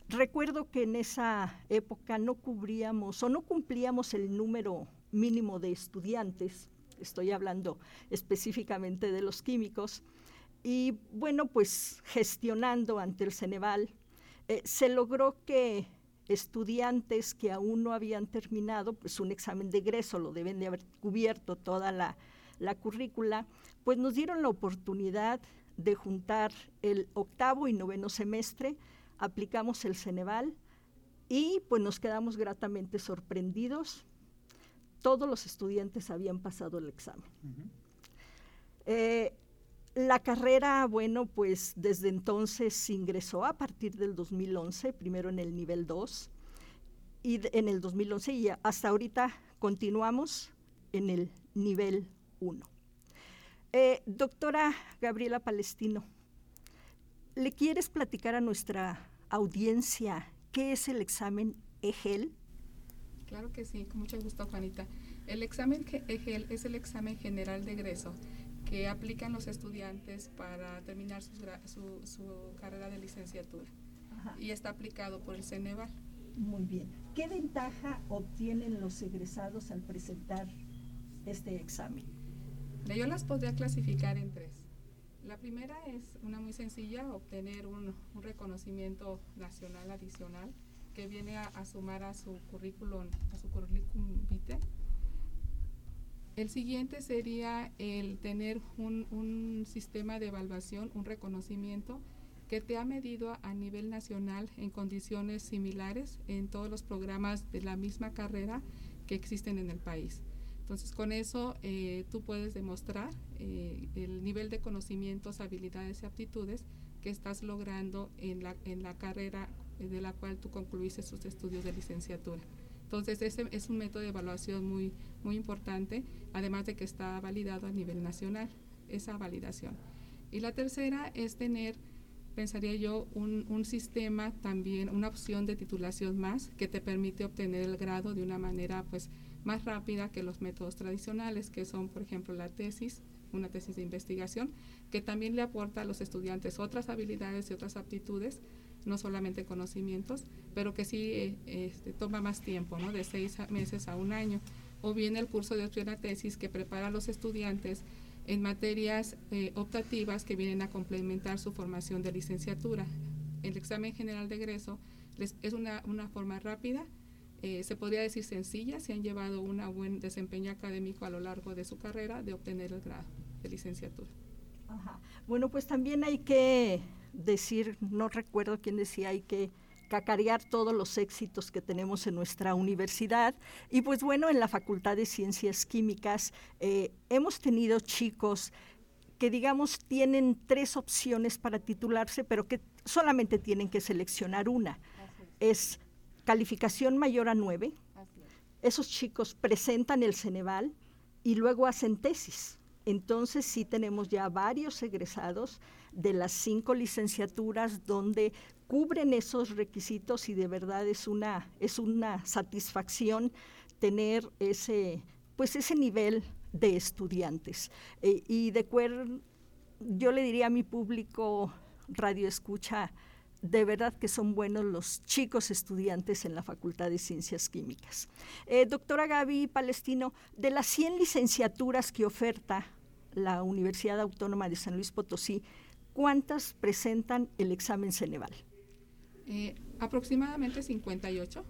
Recuerdo 0.09 0.69
que 0.69 0.83
en 0.83 0.95
esa 0.95 1.59
época 1.69 2.17
no 2.17 2.35
cubríamos 2.35 3.23
o 3.23 3.29
no 3.29 3.41
cumplíamos 3.41 4.13
el 4.13 4.35
número 4.35 4.87
mínimo 5.11 5.59
de 5.59 5.71
estudiantes, 5.71 6.69
estoy 6.99 7.31
hablando 7.31 7.79
específicamente 8.09 9.11
de 9.11 9.21
los 9.21 9.41
químicos, 9.41 10.03
y 10.63 10.97
bueno, 11.11 11.47
pues 11.47 12.01
gestionando 12.05 12.99
ante 12.99 13.23
el 13.23 13.33
Ceneval, 13.33 13.93
eh, 14.47 14.61
se 14.63 14.89
logró 14.89 15.35
que 15.45 15.87
estudiantes 16.27 17.33
que 17.33 17.51
aún 17.51 17.83
no 17.83 17.91
habían 17.91 18.27
terminado, 18.27 18.93
pues 18.93 19.19
un 19.19 19.31
examen 19.31 19.69
de 19.69 19.79
egreso, 19.79 20.19
lo 20.19 20.31
deben 20.31 20.59
de 20.59 20.67
haber 20.67 20.85
cubierto 21.01 21.55
toda 21.55 21.91
la, 21.91 22.17
la 22.59 22.75
currícula, 22.75 23.45
pues 23.83 23.97
nos 23.97 24.15
dieron 24.15 24.41
la 24.41 24.49
oportunidad 24.49 25.41
de 25.77 25.95
juntar 25.95 26.51
el 26.81 27.07
octavo 27.13 27.67
y 27.67 27.73
noveno 27.73 28.09
semestre, 28.09 28.77
aplicamos 29.17 29.85
el 29.85 29.95
Ceneval 29.95 30.53
y 31.29 31.61
pues 31.69 31.81
nos 31.81 31.99
quedamos 31.99 32.37
gratamente 32.37 32.99
sorprendidos. 32.99 34.05
Todos 35.01 35.27
los 35.27 35.45
estudiantes 35.45 36.09
habían 36.09 36.39
pasado 36.39 36.77
el 36.77 36.87
examen. 36.87 37.29
Eh, 38.85 39.33
la 39.95 40.19
carrera, 40.19 40.85
bueno, 40.87 41.25
pues 41.25 41.73
desde 41.75 42.09
entonces 42.09 42.89
ingresó 42.89 43.45
a 43.45 43.53
partir 43.53 43.95
del 43.95 44.15
2011, 44.15 44.93
primero 44.93 45.29
en 45.29 45.39
el 45.39 45.55
nivel 45.55 45.85
2 45.85 46.29
y 47.21 47.39
en 47.55 47.69
el 47.69 47.79
2011 47.79 48.33
y 48.33 48.47
hasta 48.63 48.89
ahorita 48.89 49.33
continuamos 49.59 50.51
en 50.91 51.09
el 51.09 51.31
nivel 51.53 52.07
1. 52.39 52.65
Eh, 53.71 54.03
doctora 54.05 54.73
Gabriela 55.01 55.39
Palestino, 55.39 56.03
¿le 57.35 57.51
quieres 57.51 57.89
platicar 57.89 58.35
a 58.35 58.41
nuestra 58.41 59.09
audiencia 59.29 60.31
qué 60.51 60.71
es 60.71 60.87
el 60.87 61.01
examen 61.01 61.55
EGEL? 61.81 62.33
Claro 63.25 63.51
que 63.51 63.65
sí, 63.65 63.85
con 63.85 64.01
mucho 64.01 64.19
gusto, 64.21 64.45
Juanita. 64.45 64.85
El 65.25 65.41
examen 65.41 65.85
EGEL 66.07 66.45
es 66.49 66.65
el 66.65 66.75
examen 66.75 67.17
general 67.17 67.65
de 67.65 67.73
egreso 67.73 68.13
que 68.65 68.87
aplican 68.87 69.33
los 69.33 69.47
estudiantes 69.47 70.29
para 70.29 70.81
terminar 70.81 71.21
su, 71.21 72.53
carrera 72.59 72.89
de 72.89 72.97
licenciatura 72.97 73.69
y 74.39 74.51
está 74.51 74.69
aplicado 74.69 75.21
por 75.21 75.35
el 75.35 75.43
Ceneval. 75.43 75.89
Muy 76.35 76.65
bien. 76.65 76.91
¿Qué 77.13 77.27
ventaja 77.27 78.01
obtienen 78.09 78.81
los 78.81 79.01
egresados 79.01 79.69
al 79.71 79.81
presentar 79.81 80.47
este 81.25 81.55
examen? 81.57 82.05
Yo 82.85 83.07
las 83.07 83.23
podría 83.23 83.53
clasificar 83.55 84.17
en 84.17 84.31
tres. 84.31 84.62
La 85.25 85.37
primera 85.37 85.77
es 85.85 86.17
una 86.21 86.41
muy 86.41 86.51
sencilla, 86.51 87.13
obtener 87.13 87.65
un, 87.65 87.95
reconocimiento 88.21 89.21
nacional 89.37 89.89
adicional 89.89 90.53
que 90.93 91.07
viene 91.07 91.37
a, 91.37 91.65
sumar 91.65 92.03
a 92.03 92.13
su 92.13 92.41
currículum, 92.51 93.07
a 93.31 93.37
su 93.37 93.49
currículum 93.49 94.27
vitae. 94.29 94.59
El 96.35 96.49
siguiente 96.49 97.01
sería 97.01 97.71
el 97.77 98.17
tener 98.17 98.59
un, 98.77 99.07
un, 99.11 99.65
sistema 99.65 100.19
de 100.19 100.27
evaluación, 100.27 100.91
un 100.93 101.05
reconocimiento 101.05 102.01
que 102.49 102.59
te 102.59 102.77
ha 102.77 102.83
medido 102.83 103.37
a 103.43 103.53
nivel 103.53 103.89
nacional 103.89 104.49
en 104.57 104.71
condiciones 104.71 105.41
similares 105.41 106.19
en 106.27 106.49
todos 106.49 106.69
los 106.69 106.83
programas 106.83 107.49
de 107.51 107.61
la 107.61 107.77
misma 107.77 108.13
carrera 108.13 108.61
que 109.07 109.15
existen 109.15 109.57
en 109.57 109.71
el 109.71 109.79
país. 109.79 110.21
Entonces, 110.63 110.93
con 110.93 111.11
eso 111.11 111.55
eh, 111.61 112.05
tú 112.09 112.21
puedes 112.21 112.53
demostrar 112.53 113.09
eh, 113.37 113.89
el 113.95 114.23
nivel 114.23 114.49
de 114.49 114.59
conocimientos, 114.59 115.41
habilidades 115.41 116.01
y 116.01 116.05
aptitudes 116.05 116.63
que 117.01 117.09
estás 117.09 117.43
logrando 117.43 118.09
en 118.17 118.43
la, 118.43 118.55
en 118.63 118.81
la 118.81 118.97
carrera 118.97 119.49
de 119.77 119.99
la 119.99 120.13
cual 120.13 120.37
tú 120.37 120.49
concluiste 120.49 121.01
sus 121.01 121.25
estudios 121.25 121.65
de 121.65 121.73
licenciatura. 121.73 122.41
Entonces, 122.85 123.21
ese 123.21 123.45
es 123.51 123.69
un 123.69 123.77
método 123.77 124.03
de 124.03 124.09
evaluación 124.09 124.65
muy, 124.65 124.93
muy 125.23 125.35
importante, 125.35 126.03
además 126.31 126.65
de 126.65 126.75
que 126.75 126.85
está 126.85 127.19
validado 127.19 127.67
a 127.67 127.71
nivel 127.71 128.01
nacional, 128.01 128.47
esa 128.87 129.17
validación. 129.17 129.75
Y 130.31 130.39
la 130.39 130.53
tercera 130.53 131.11
es 131.13 131.35
tener 131.35 131.75
pensaría 132.33 132.73
yo, 132.75 133.07
un, 133.13 133.45
un, 133.49 133.63
sistema 133.63 134.31
también, 134.41 134.89
una 134.89 135.07
opción 135.07 135.45
de 135.45 135.55
titulación 135.55 136.17
más 136.17 136.49
que 136.57 136.67
te 136.67 136.81
permite 136.81 137.25
obtener 137.25 137.61
el 137.61 137.77
grado 137.77 138.15
de 138.15 138.23
una 138.23 138.39
manera 138.39 138.83
pues 138.89 139.09
más 139.43 139.65
rápida 139.65 140.09
que 140.09 140.23
los 140.23 140.41
métodos 140.41 140.75
tradicionales, 140.75 141.49
que 141.49 141.65
son, 141.65 141.89
por 141.89 142.01
ejemplo, 142.01 142.33
la 142.33 142.49
tesis, 142.49 143.01
una 143.31 143.49
tesis 143.49 143.75
de 143.75 143.81
investigación, 143.81 144.51
que 144.91 145.01
también 145.01 145.35
le 145.35 145.41
aporta 145.41 145.81
a 145.81 145.85
los 145.85 146.01
estudiantes 146.01 146.59
otras 146.59 146.89
habilidades 146.89 147.49
y 147.49 147.53
otras 147.53 147.77
aptitudes, 147.77 148.39
no 148.85 148.97
solamente 148.97 149.45
conocimientos, 149.45 150.25
pero 150.53 150.73
que 150.73 150.85
sí 150.85 150.97
eh, 150.97 151.35
este, 151.45 151.93
toma 151.93 152.21
más 152.21 152.41
tiempo, 152.41 152.77
¿no? 152.77 152.91
de 152.91 153.03
seis 153.03 153.37
meses 153.49 153.87
a 153.87 153.95
un 153.95 154.13
año. 154.13 154.41
O 154.81 154.93
bien 154.93 155.15
el 155.15 155.27
curso 155.27 155.55
de 155.55 155.65
opción 155.65 155.89
a 155.89 155.97
tesis 155.97 156.37
que 156.37 156.49
prepara 156.49 156.87
a 156.87 156.91
los 156.91 157.07
estudiantes 157.07 157.83
en 158.27 158.41
materias 158.41 159.17
eh, 159.31 159.51
optativas 159.55 160.25
que 160.25 160.35
vienen 160.35 160.61
a 160.61 160.69
complementar 160.69 161.39
su 161.39 161.53
formación 161.53 162.03
de 162.03 162.11
licenciatura. 162.11 162.85
El 163.43 163.57
examen 163.57 163.93
general 163.93 164.29
de 164.29 164.35
egreso 164.35 164.79
es 165.17 165.53
una, 165.53 165.83
una 165.85 166.07
forma 166.09 166.39
rápida, 166.39 166.85
eh, 167.43 167.61
se 167.63 167.75
podría 167.75 168.01
decir 168.01 168.23
sencilla, 168.23 168.79
si 168.79 168.93
han 168.93 169.03
llevado 169.03 169.41
un 169.41 169.61
buen 169.75 169.99
desempeño 169.99 170.49
académico 170.49 171.03
a 171.03 171.09
lo 171.09 171.19
largo 171.19 171.53
de 171.55 171.65
su 171.65 171.77
carrera 171.77 172.23
de 172.23 172.33
obtener 172.33 172.71
el 172.71 172.79
grado 172.79 173.03
de 173.41 173.49
licenciatura. 173.49 174.09
Bueno, 175.27 175.49
pues 175.49 175.67
también 175.67 176.05
hay 176.05 176.19
que 176.19 176.79
decir, 177.11 177.77
no 177.81 178.07
recuerdo 178.07 178.61
quién 178.61 178.77
decía, 178.77 179.09
hay 179.09 179.23
que 179.23 179.51
cacarear 179.89 180.41
todos 180.41 180.73
los 180.73 180.97
éxitos 180.97 181.51
que 181.51 181.61
tenemos 181.61 182.07
en 182.07 182.15
nuestra 182.15 182.55
universidad. 182.55 183.35
Y 183.69 183.81
pues 183.81 184.01
bueno, 184.01 184.29
en 184.29 184.39
la 184.39 184.47
Facultad 184.47 184.95
de 184.95 185.05
Ciencias 185.05 185.65
Químicas 185.65 186.33
eh, 186.61 186.93
hemos 187.09 187.41
tenido 187.41 187.81
chicos 187.81 188.53
que 189.19 189.29
digamos 189.29 189.79
tienen 189.79 190.39
tres 190.47 190.77
opciones 190.77 191.37
para 191.37 191.59
titularse, 191.59 192.23
pero 192.23 192.47
que 192.47 192.61
solamente 192.85 193.37
tienen 193.37 193.69
que 193.69 193.81
seleccionar 193.81 194.47
una. 194.47 194.79
Es 195.41 195.81
calificación 196.23 196.97
mayor 196.97 197.29
a 197.29 197.35
nueve. 197.35 197.73
Esos 198.61 198.89
chicos 198.89 199.35
presentan 199.35 200.03
el 200.03 200.15
Ceneval 200.15 200.73
y 201.23 201.35
luego 201.35 201.67
hacen 201.67 201.97
tesis. 201.97 202.59
Entonces 202.85 203.45
sí 203.45 203.65
tenemos 203.65 204.09
ya 204.09 204.29
varios 204.29 204.81
egresados 204.83 205.59
de 205.91 206.13
las 206.13 206.31
cinco 206.31 206.73
licenciaturas 206.73 207.85
donde 207.85 208.33
cubren 208.67 209.13
esos 209.13 209.51
requisitos 209.51 210.27
y 210.29 210.33
de 210.33 210.47
verdad 210.47 210.87
es 210.87 211.07
una, 211.07 211.49
es 211.59 211.79
una 211.79 212.25
satisfacción 212.25 213.31
tener 213.79 214.29
ese, 214.39 215.03
pues 215.35 215.55
ese 215.55 215.75
nivel 215.75 216.23
de 216.51 216.75
estudiantes. 216.75 217.71
Eh, 218.01 218.23
y 218.27 218.51
de 218.51 218.61
acuerdo, 218.61 219.19
yo 219.79 220.11
le 220.11 220.23
diría 220.23 220.47
a 220.47 220.49
mi 220.49 220.63
público 220.63 221.53
radio 221.87 222.27
escucha, 222.27 222.91
de 223.43 223.65
verdad 223.65 223.93
que 223.93 224.07
son 224.07 224.35
buenos 224.35 224.63
los 224.63 225.03
chicos 225.03 225.51
estudiantes 225.51 226.23
en 226.23 226.33
la 226.33 226.43
Facultad 226.43 226.89
de 226.89 226.97
Ciencias 226.97 227.49
Químicas. 227.49 228.07
Eh, 228.47 228.65
doctora 228.65 229.05
Gaby 229.05 229.47
Palestino, 229.47 230.13
de 230.37 230.49
las 230.49 230.65
100 230.65 230.97
licenciaturas 230.97 231.91
que 231.91 232.05
oferta 232.05 232.65
la 233.13 233.43
Universidad 233.43 233.99
Autónoma 233.99 234.47
de 234.47 234.55
San 234.55 234.75
Luis 234.75 234.91
Potosí, 234.91 235.43
¿cuántas 235.91 236.53
presentan 236.53 237.29
el 237.37 237.51
examen 237.51 237.91
Ceneval? 237.91 238.33
Eh, 239.27 239.55
aproximadamente 239.79 240.63
58, 240.63 241.43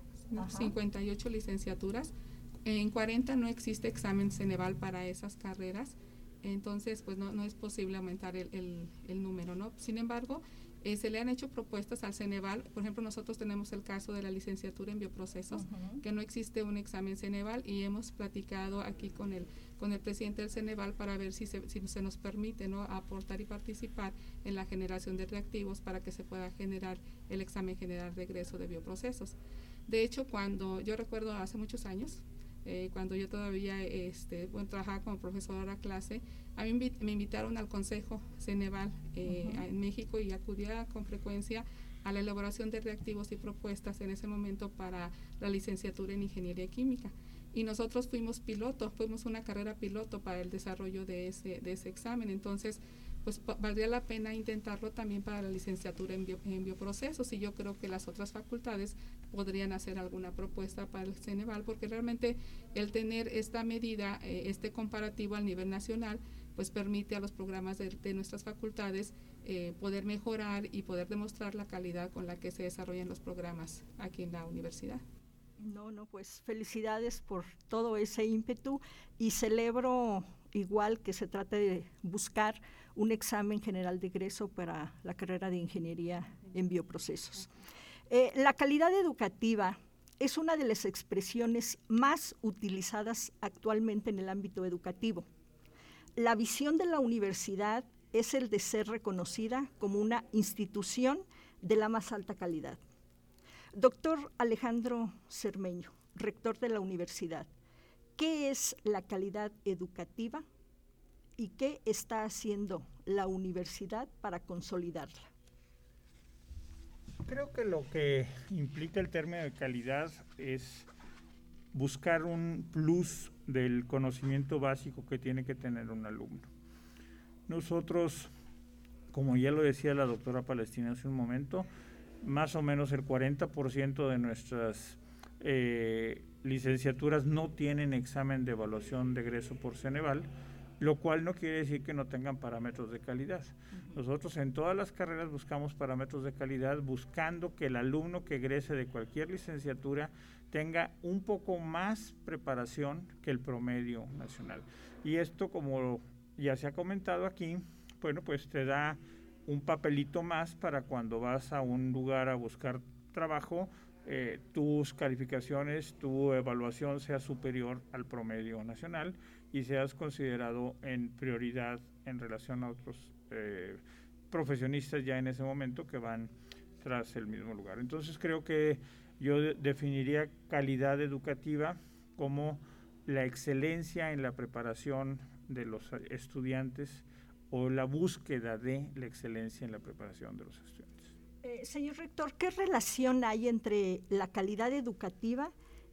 58 0.47 1.29
licenciaturas. 1.29 2.11
En 2.65 2.89
40 2.89 3.35
no 3.35 3.47
existe 3.47 3.87
examen 3.87 4.31
Ceneval 4.31 4.75
para 4.75 5.05
esas 5.05 5.35
carreras, 5.35 5.95
entonces 6.41 7.03
pues 7.03 7.19
no, 7.19 7.31
no 7.33 7.43
es 7.43 7.53
posible 7.53 7.97
aumentar 7.97 8.35
el, 8.35 8.49
el, 8.51 8.89
el 9.07 9.21
número, 9.21 9.55
¿no? 9.55 9.73
Sin 9.77 9.99
embargo, 9.99 10.41
eh, 10.83 10.97
se 10.97 11.09
le 11.09 11.19
han 11.19 11.29
hecho 11.29 11.49
propuestas 11.49 12.03
al 12.03 12.13
Ceneval. 12.13 12.63
Por 12.73 12.83
ejemplo, 12.83 13.01
nosotros 13.03 13.37
tenemos 13.37 13.71
el 13.71 13.83
caso 13.83 14.13
de 14.13 14.21
la 14.21 14.31
licenciatura 14.31 14.91
en 14.91 14.99
bioprocesos, 14.99 15.63
que 16.01 16.11
no 16.11 16.21
existe 16.21 16.63
un 16.63 16.77
examen 16.77 17.15
Ceneval 17.15 17.63
y 17.65 17.83
hemos 17.83 18.11
platicado 18.11 18.81
aquí 18.81 19.09
con 19.09 19.31
el, 19.31 19.47
con 19.79 19.93
el 19.93 19.99
presidente 19.99 20.41
del 20.41 20.51
Ceneval 20.51 20.93
para 20.93 21.17
ver 21.17 21.31
si 21.31 21.45
se, 21.45 21.69
si 21.69 21.87
se 21.87 22.01
nos 22.01 22.17
permite 22.17 22.67
¿no? 22.67 22.83
aportar 22.83 23.39
y 23.39 23.45
participar 23.45 24.13
en 24.43 24.55
la 24.55 24.65
generación 24.65 25.15
de 25.15 25.25
reactivos 25.25 25.79
para 25.79 26.01
que 26.01 26.11
se 26.11 26.23
pueda 26.23 26.51
generar 26.51 26.99
el 27.29 27.41
examen 27.41 27.77
general 27.77 28.13
de 28.13 28.23
egreso 28.23 28.57
de 28.57 28.67
bioprocesos. 28.67 29.37
De 29.87 30.03
hecho, 30.03 30.27
cuando 30.27 30.81
yo 30.81 30.95
recuerdo 30.95 31.33
hace 31.33 31.57
muchos 31.57 31.85
años, 31.85 32.21
eh, 32.65 32.89
cuando 32.93 33.15
yo 33.15 33.29
todavía 33.29 33.83
este, 33.83 34.47
bueno, 34.47 34.69
trabajaba 34.69 35.01
como 35.01 35.17
profesora 35.17 35.73
a 35.73 35.77
clase, 35.77 36.21
a 36.55 36.65
mí 36.65 36.73
me 36.73 37.11
invitaron 37.11 37.57
al 37.57 37.67
Consejo 37.67 38.21
Ceneval 38.39 38.91
eh, 39.15 39.51
en 39.67 39.79
México 39.79 40.19
y 40.19 40.31
acudía 40.31 40.85
con 40.85 41.05
frecuencia 41.05 41.65
a 42.03 42.11
la 42.11 42.19
elaboración 42.19 42.69
de 42.69 42.81
reactivos 42.81 43.31
y 43.31 43.37
propuestas 43.37 44.01
en 44.01 44.11
ese 44.11 44.27
momento 44.27 44.69
para 44.69 45.11
la 45.39 45.49
licenciatura 45.49 46.13
en 46.13 46.23
Ingeniería 46.23 46.67
Química. 46.67 47.11
Y 47.53 47.63
nosotros 47.63 48.07
fuimos 48.07 48.39
piloto, 48.39 48.89
fuimos 48.91 49.25
una 49.25 49.43
carrera 49.43 49.75
piloto 49.75 50.21
para 50.21 50.41
el 50.41 50.49
desarrollo 50.49 51.05
de 51.05 51.27
ese, 51.27 51.59
de 51.61 51.73
ese 51.73 51.89
examen. 51.89 52.29
Entonces, 52.29 52.79
pues 53.23 53.41
valdría 53.59 53.87
la 53.87 54.01
pena 54.01 54.33
intentarlo 54.33 54.91
también 54.91 55.21
para 55.21 55.41
la 55.41 55.49
licenciatura 55.49 56.13
en, 56.13 56.25
bioprocesos 56.25 57.31
y 57.33 57.39
yo 57.39 57.53
creo 57.53 57.77
que 57.77 57.87
las 57.87 58.07
otras 58.07 58.33
facultades 58.33 58.95
podrían 59.31 59.71
hacer 59.71 59.97
alguna 59.97 60.31
propuesta 60.31 60.87
para 60.87 61.05
el 61.05 61.15
Ceneval 61.15 61.63
porque 61.63 61.87
realmente 61.87 62.35
el 62.75 62.91
tener 62.91 63.27
esta 63.29 63.63
medida, 63.63 64.19
eh, 64.23 64.43
este 64.47 64.71
comparativo 64.71 65.35
al 65.35 65.45
nivel 65.45 65.69
nacional, 65.69 66.19
pues 66.55 66.69
permite 66.69 67.15
a 67.15 67.19
los 67.19 67.31
programas 67.31 67.77
de, 67.77 68.13
nuestras 68.13 68.43
facultades 68.43 69.13
eh, 69.45 69.73
poder 69.79 70.05
mejorar 70.05 70.67
y 70.71 70.83
poder 70.83 71.07
demostrar 71.07 71.55
la 71.55 71.65
calidad 71.65 72.11
con 72.11 72.27
la 72.27 72.39
que 72.39 72.51
se 72.51 72.63
desarrollan 72.63 73.07
los 73.07 73.19
programas 73.19 73.83
aquí 73.97 74.23
en 74.23 74.33
la 74.33 74.45
universidad. 74.45 75.01
No, 75.59 75.91
no, 75.91 76.05
pues 76.05 76.41
felicidades 76.45 77.21
por 77.21 77.45
todo 77.69 77.95
ese 77.95 78.25
ímpetu 78.25 78.81
y 79.17 79.31
celebro 79.31 80.25
igual 80.51 80.99
que 80.99 81.13
se 81.13 81.27
trate 81.27 81.55
de 81.55 81.85
buscar 82.01 82.61
un 82.95 83.11
examen 83.11 83.61
general 83.61 83.99
de 83.99 84.07
egreso 84.07 84.47
para 84.47 84.93
la 85.03 85.13
carrera 85.13 85.49
de 85.49 85.57
ingeniería 85.57 86.27
en 86.53 86.69
bioprocesos. 86.69 87.49
Eh, 88.09 88.31
la 88.35 88.53
calidad 88.53 88.93
educativa 88.93 89.77
es 90.19 90.37
una 90.37 90.55
de 90.55 90.65
las 90.65 90.85
expresiones 90.85 91.79
más 91.87 92.35
utilizadas 92.41 93.31
actualmente 93.41 94.09
en 94.09 94.19
el 94.19 94.29
ámbito 94.29 94.65
educativo. 94.65 95.25
La 96.15 96.35
visión 96.35 96.77
de 96.77 96.85
la 96.85 96.99
universidad 96.99 97.83
es 98.13 98.35
el 98.35 98.49
de 98.49 98.59
ser 98.59 98.87
reconocida 98.87 99.69
como 99.79 99.99
una 99.99 100.23
institución 100.31 101.19
de 101.61 101.75
la 101.75 101.89
más 101.89 102.11
alta 102.11 102.35
calidad. 102.35 102.77
Doctor 103.73 104.31
Alejandro 104.37 105.11
Cermeño, 105.27 105.91
rector 106.13 106.59
de 106.59 106.69
la 106.69 106.79
universidad, 106.79 107.47
¿qué 108.15 108.51
es 108.51 108.75
la 108.83 109.01
calidad 109.01 109.51
educativa 109.65 110.43
y 111.43 111.49
qué 111.49 111.81
está 111.83 112.23
haciendo 112.23 112.87
la 113.03 113.27
universidad 113.27 114.07
para 114.21 114.39
consolidarla? 114.39 115.19
Creo 117.25 117.51
que 117.51 117.65
lo 117.65 117.81
que 117.89 118.27
implica 118.49 119.01
el 119.01 119.09
término 119.09 119.43
de 119.43 119.51
calidad 119.51 120.09
es 120.37 120.85
buscar 121.73 122.23
un 122.23 122.69
plus 122.71 123.33
del 123.45 123.85
conocimiento 123.87 124.61
básico 124.61 125.05
que 125.05 125.17
tiene 125.17 125.43
que 125.43 125.53
tener 125.53 125.91
un 125.91 126.05
alumno. 126.05 126.47
Nosotros, 127.49 128.31
como 129.11 129.35
ya 129.35 129.51
lo 129.51 129.63
decía 129.63 129.93
la 129.93 130.05
doctora 130.05 130.43
Palestina 130.43 130.91
hace 130.91 131.09
un 131.09 131.15
momento, 131.15 131.65
más 132.23 132.55
o 132.55 132.61
menos 132.61 132.93
el 132.93 133.03
40% 133.03 134.07
de 134.07 134.17
nuestras 134.17 134.97
eh, 135.41 136.23
licenciaturas 136.43 137.25
no 137.25 137.49
tienen 137.49 137.91
examen 137.93 138.45
de 138.45 138.53
evaluación 138.53 139.13
de 139.13 139.21
egreso 139.21 139.55
por 139.55 139.75
Ceneval, 139.75 140.23
lo 140.83 140.97
cual 140.97 141.23
no 141.23 141.33
quiere 141.33 141.59
decir 141.59 141.81
que 141.81 141.93
no 141.93 142.07
tengan 142.07 142.35
parámetros 142.35 142.91
de 142.91 142.99
calidad. 142.99 143.41
Nosotros 143.95 144.35
en 144.35 144.51
todas 144.51 144.75
las 144.75 144.91
carreras 144.91 145.29
buscamos 145.29 145.73
parámetros 145.73 146.25
de 146.25 146.33
calidad 146.33 146.81
buscando 146.81 147.55
que 147.55 147.67
el 147.67 147.77
alumno 147.77 148.25
que 148.25 148.35
egrese 148.35 148.75
de 148.75 148.85
cualquier 148.85 149.31
licenciatura 149.31 150.09
tenga 150.49 150.91
un 151.01 151.21
poco 151.21 151.57
más 151.57 152.13
preparación 152.25 153.07
que 153.21 153.31
el 153.31 153.39
promedio 153.39 154.07
nacional. 154.17 154.61
Y 155.05 155.15
esto, 155.15 155.47
como 155.47 156.01
ya 156.37 156.57
se 156.57 156.67
ha 156.67 156.73
comentado 156.73 157.25
aquí, 157.25 157.59
bueno, 158.01 158.21
pues 158.21 158.49
te 158.49 158.65
da 158.65 158.97
un 159.47 159.61
papelito 159.61 160.21
más 160.21 160.53
para 160.57 160.81
cuando 160.81 161.21
vas 161.21 161.53
a 161.53 161.61
un 161.61 161.93
lugar 161.93 162.27
a 162.27 162.35
buscar 162.35 162.81
trabajo, 163.13 163.69
eh, 164.05 164.39
tus 164.51 164.93
calificaciones, 164.93 165.93
tu 165.93 166.33
evaluación 166.33 166.99
sea 166.99 167.19
superior 167.19 167.81
al 167.93 168.05
promedio 168.05 168.63
nacional 168.63 169.15
y 169.53 169.63
seas 169.63 169.95
considerado 169.95 170.75
en 170.81 171.09
prioridad 171.09 171.79
en 172.05 172.19
relación 172.19 172.63
a 172.63 172.71
otros 172.71 173.13
eh, 173.31 173.77
profesionistas 174.29 175.05
ya 175.05 175.17
en 175.17 175.27
ese 175.27 175.43
momento 175.43 175.87
que 175.87 175.97
van 175.97 176.29
tras 176.81 177.15
el 177.15 177.27
mismo 177.27 177.53
lugar. 177.53 177.79
Entonces 177.79 178.19
creo 178.19 178.43
que 178.43 178.77
yo 179.19 179.39
definiría 179.53 180.27
calidad 180.49 180.99
educativa 180.99 181.77
como 182.17 182.59
la 183.05 183.23
excelencia 183.25 184.11
en 184.11 184.21
la 184.21 184.33
preparación 184.33 185.19
de 185.47 185.65
los 185.65 185.91
estudiantes 186.09 187.05
o 187.51 187.69
la 187.69 187.85
búsqueda 187.85 188.57
de 188.57 188.87
la 188.95 189.05
excelencia 189.05 189.65
en 189.65 189.71
la 189.71 189.79
preparación 189.79 190.37
de 190.37 190.45
los 190.45 190.55
estudiantes. 190.57 190.92
Eh, 191.43 191.65
señor 191.65 191.97
rector, 191.97 192.33
¿qué 192.35 192.51
relación 192.51 193.25
hay 193.25 193.49
entre 193.49 193.99
la 194.09 194.31
calidad 194.31 194.71
educativa 194.71 195.51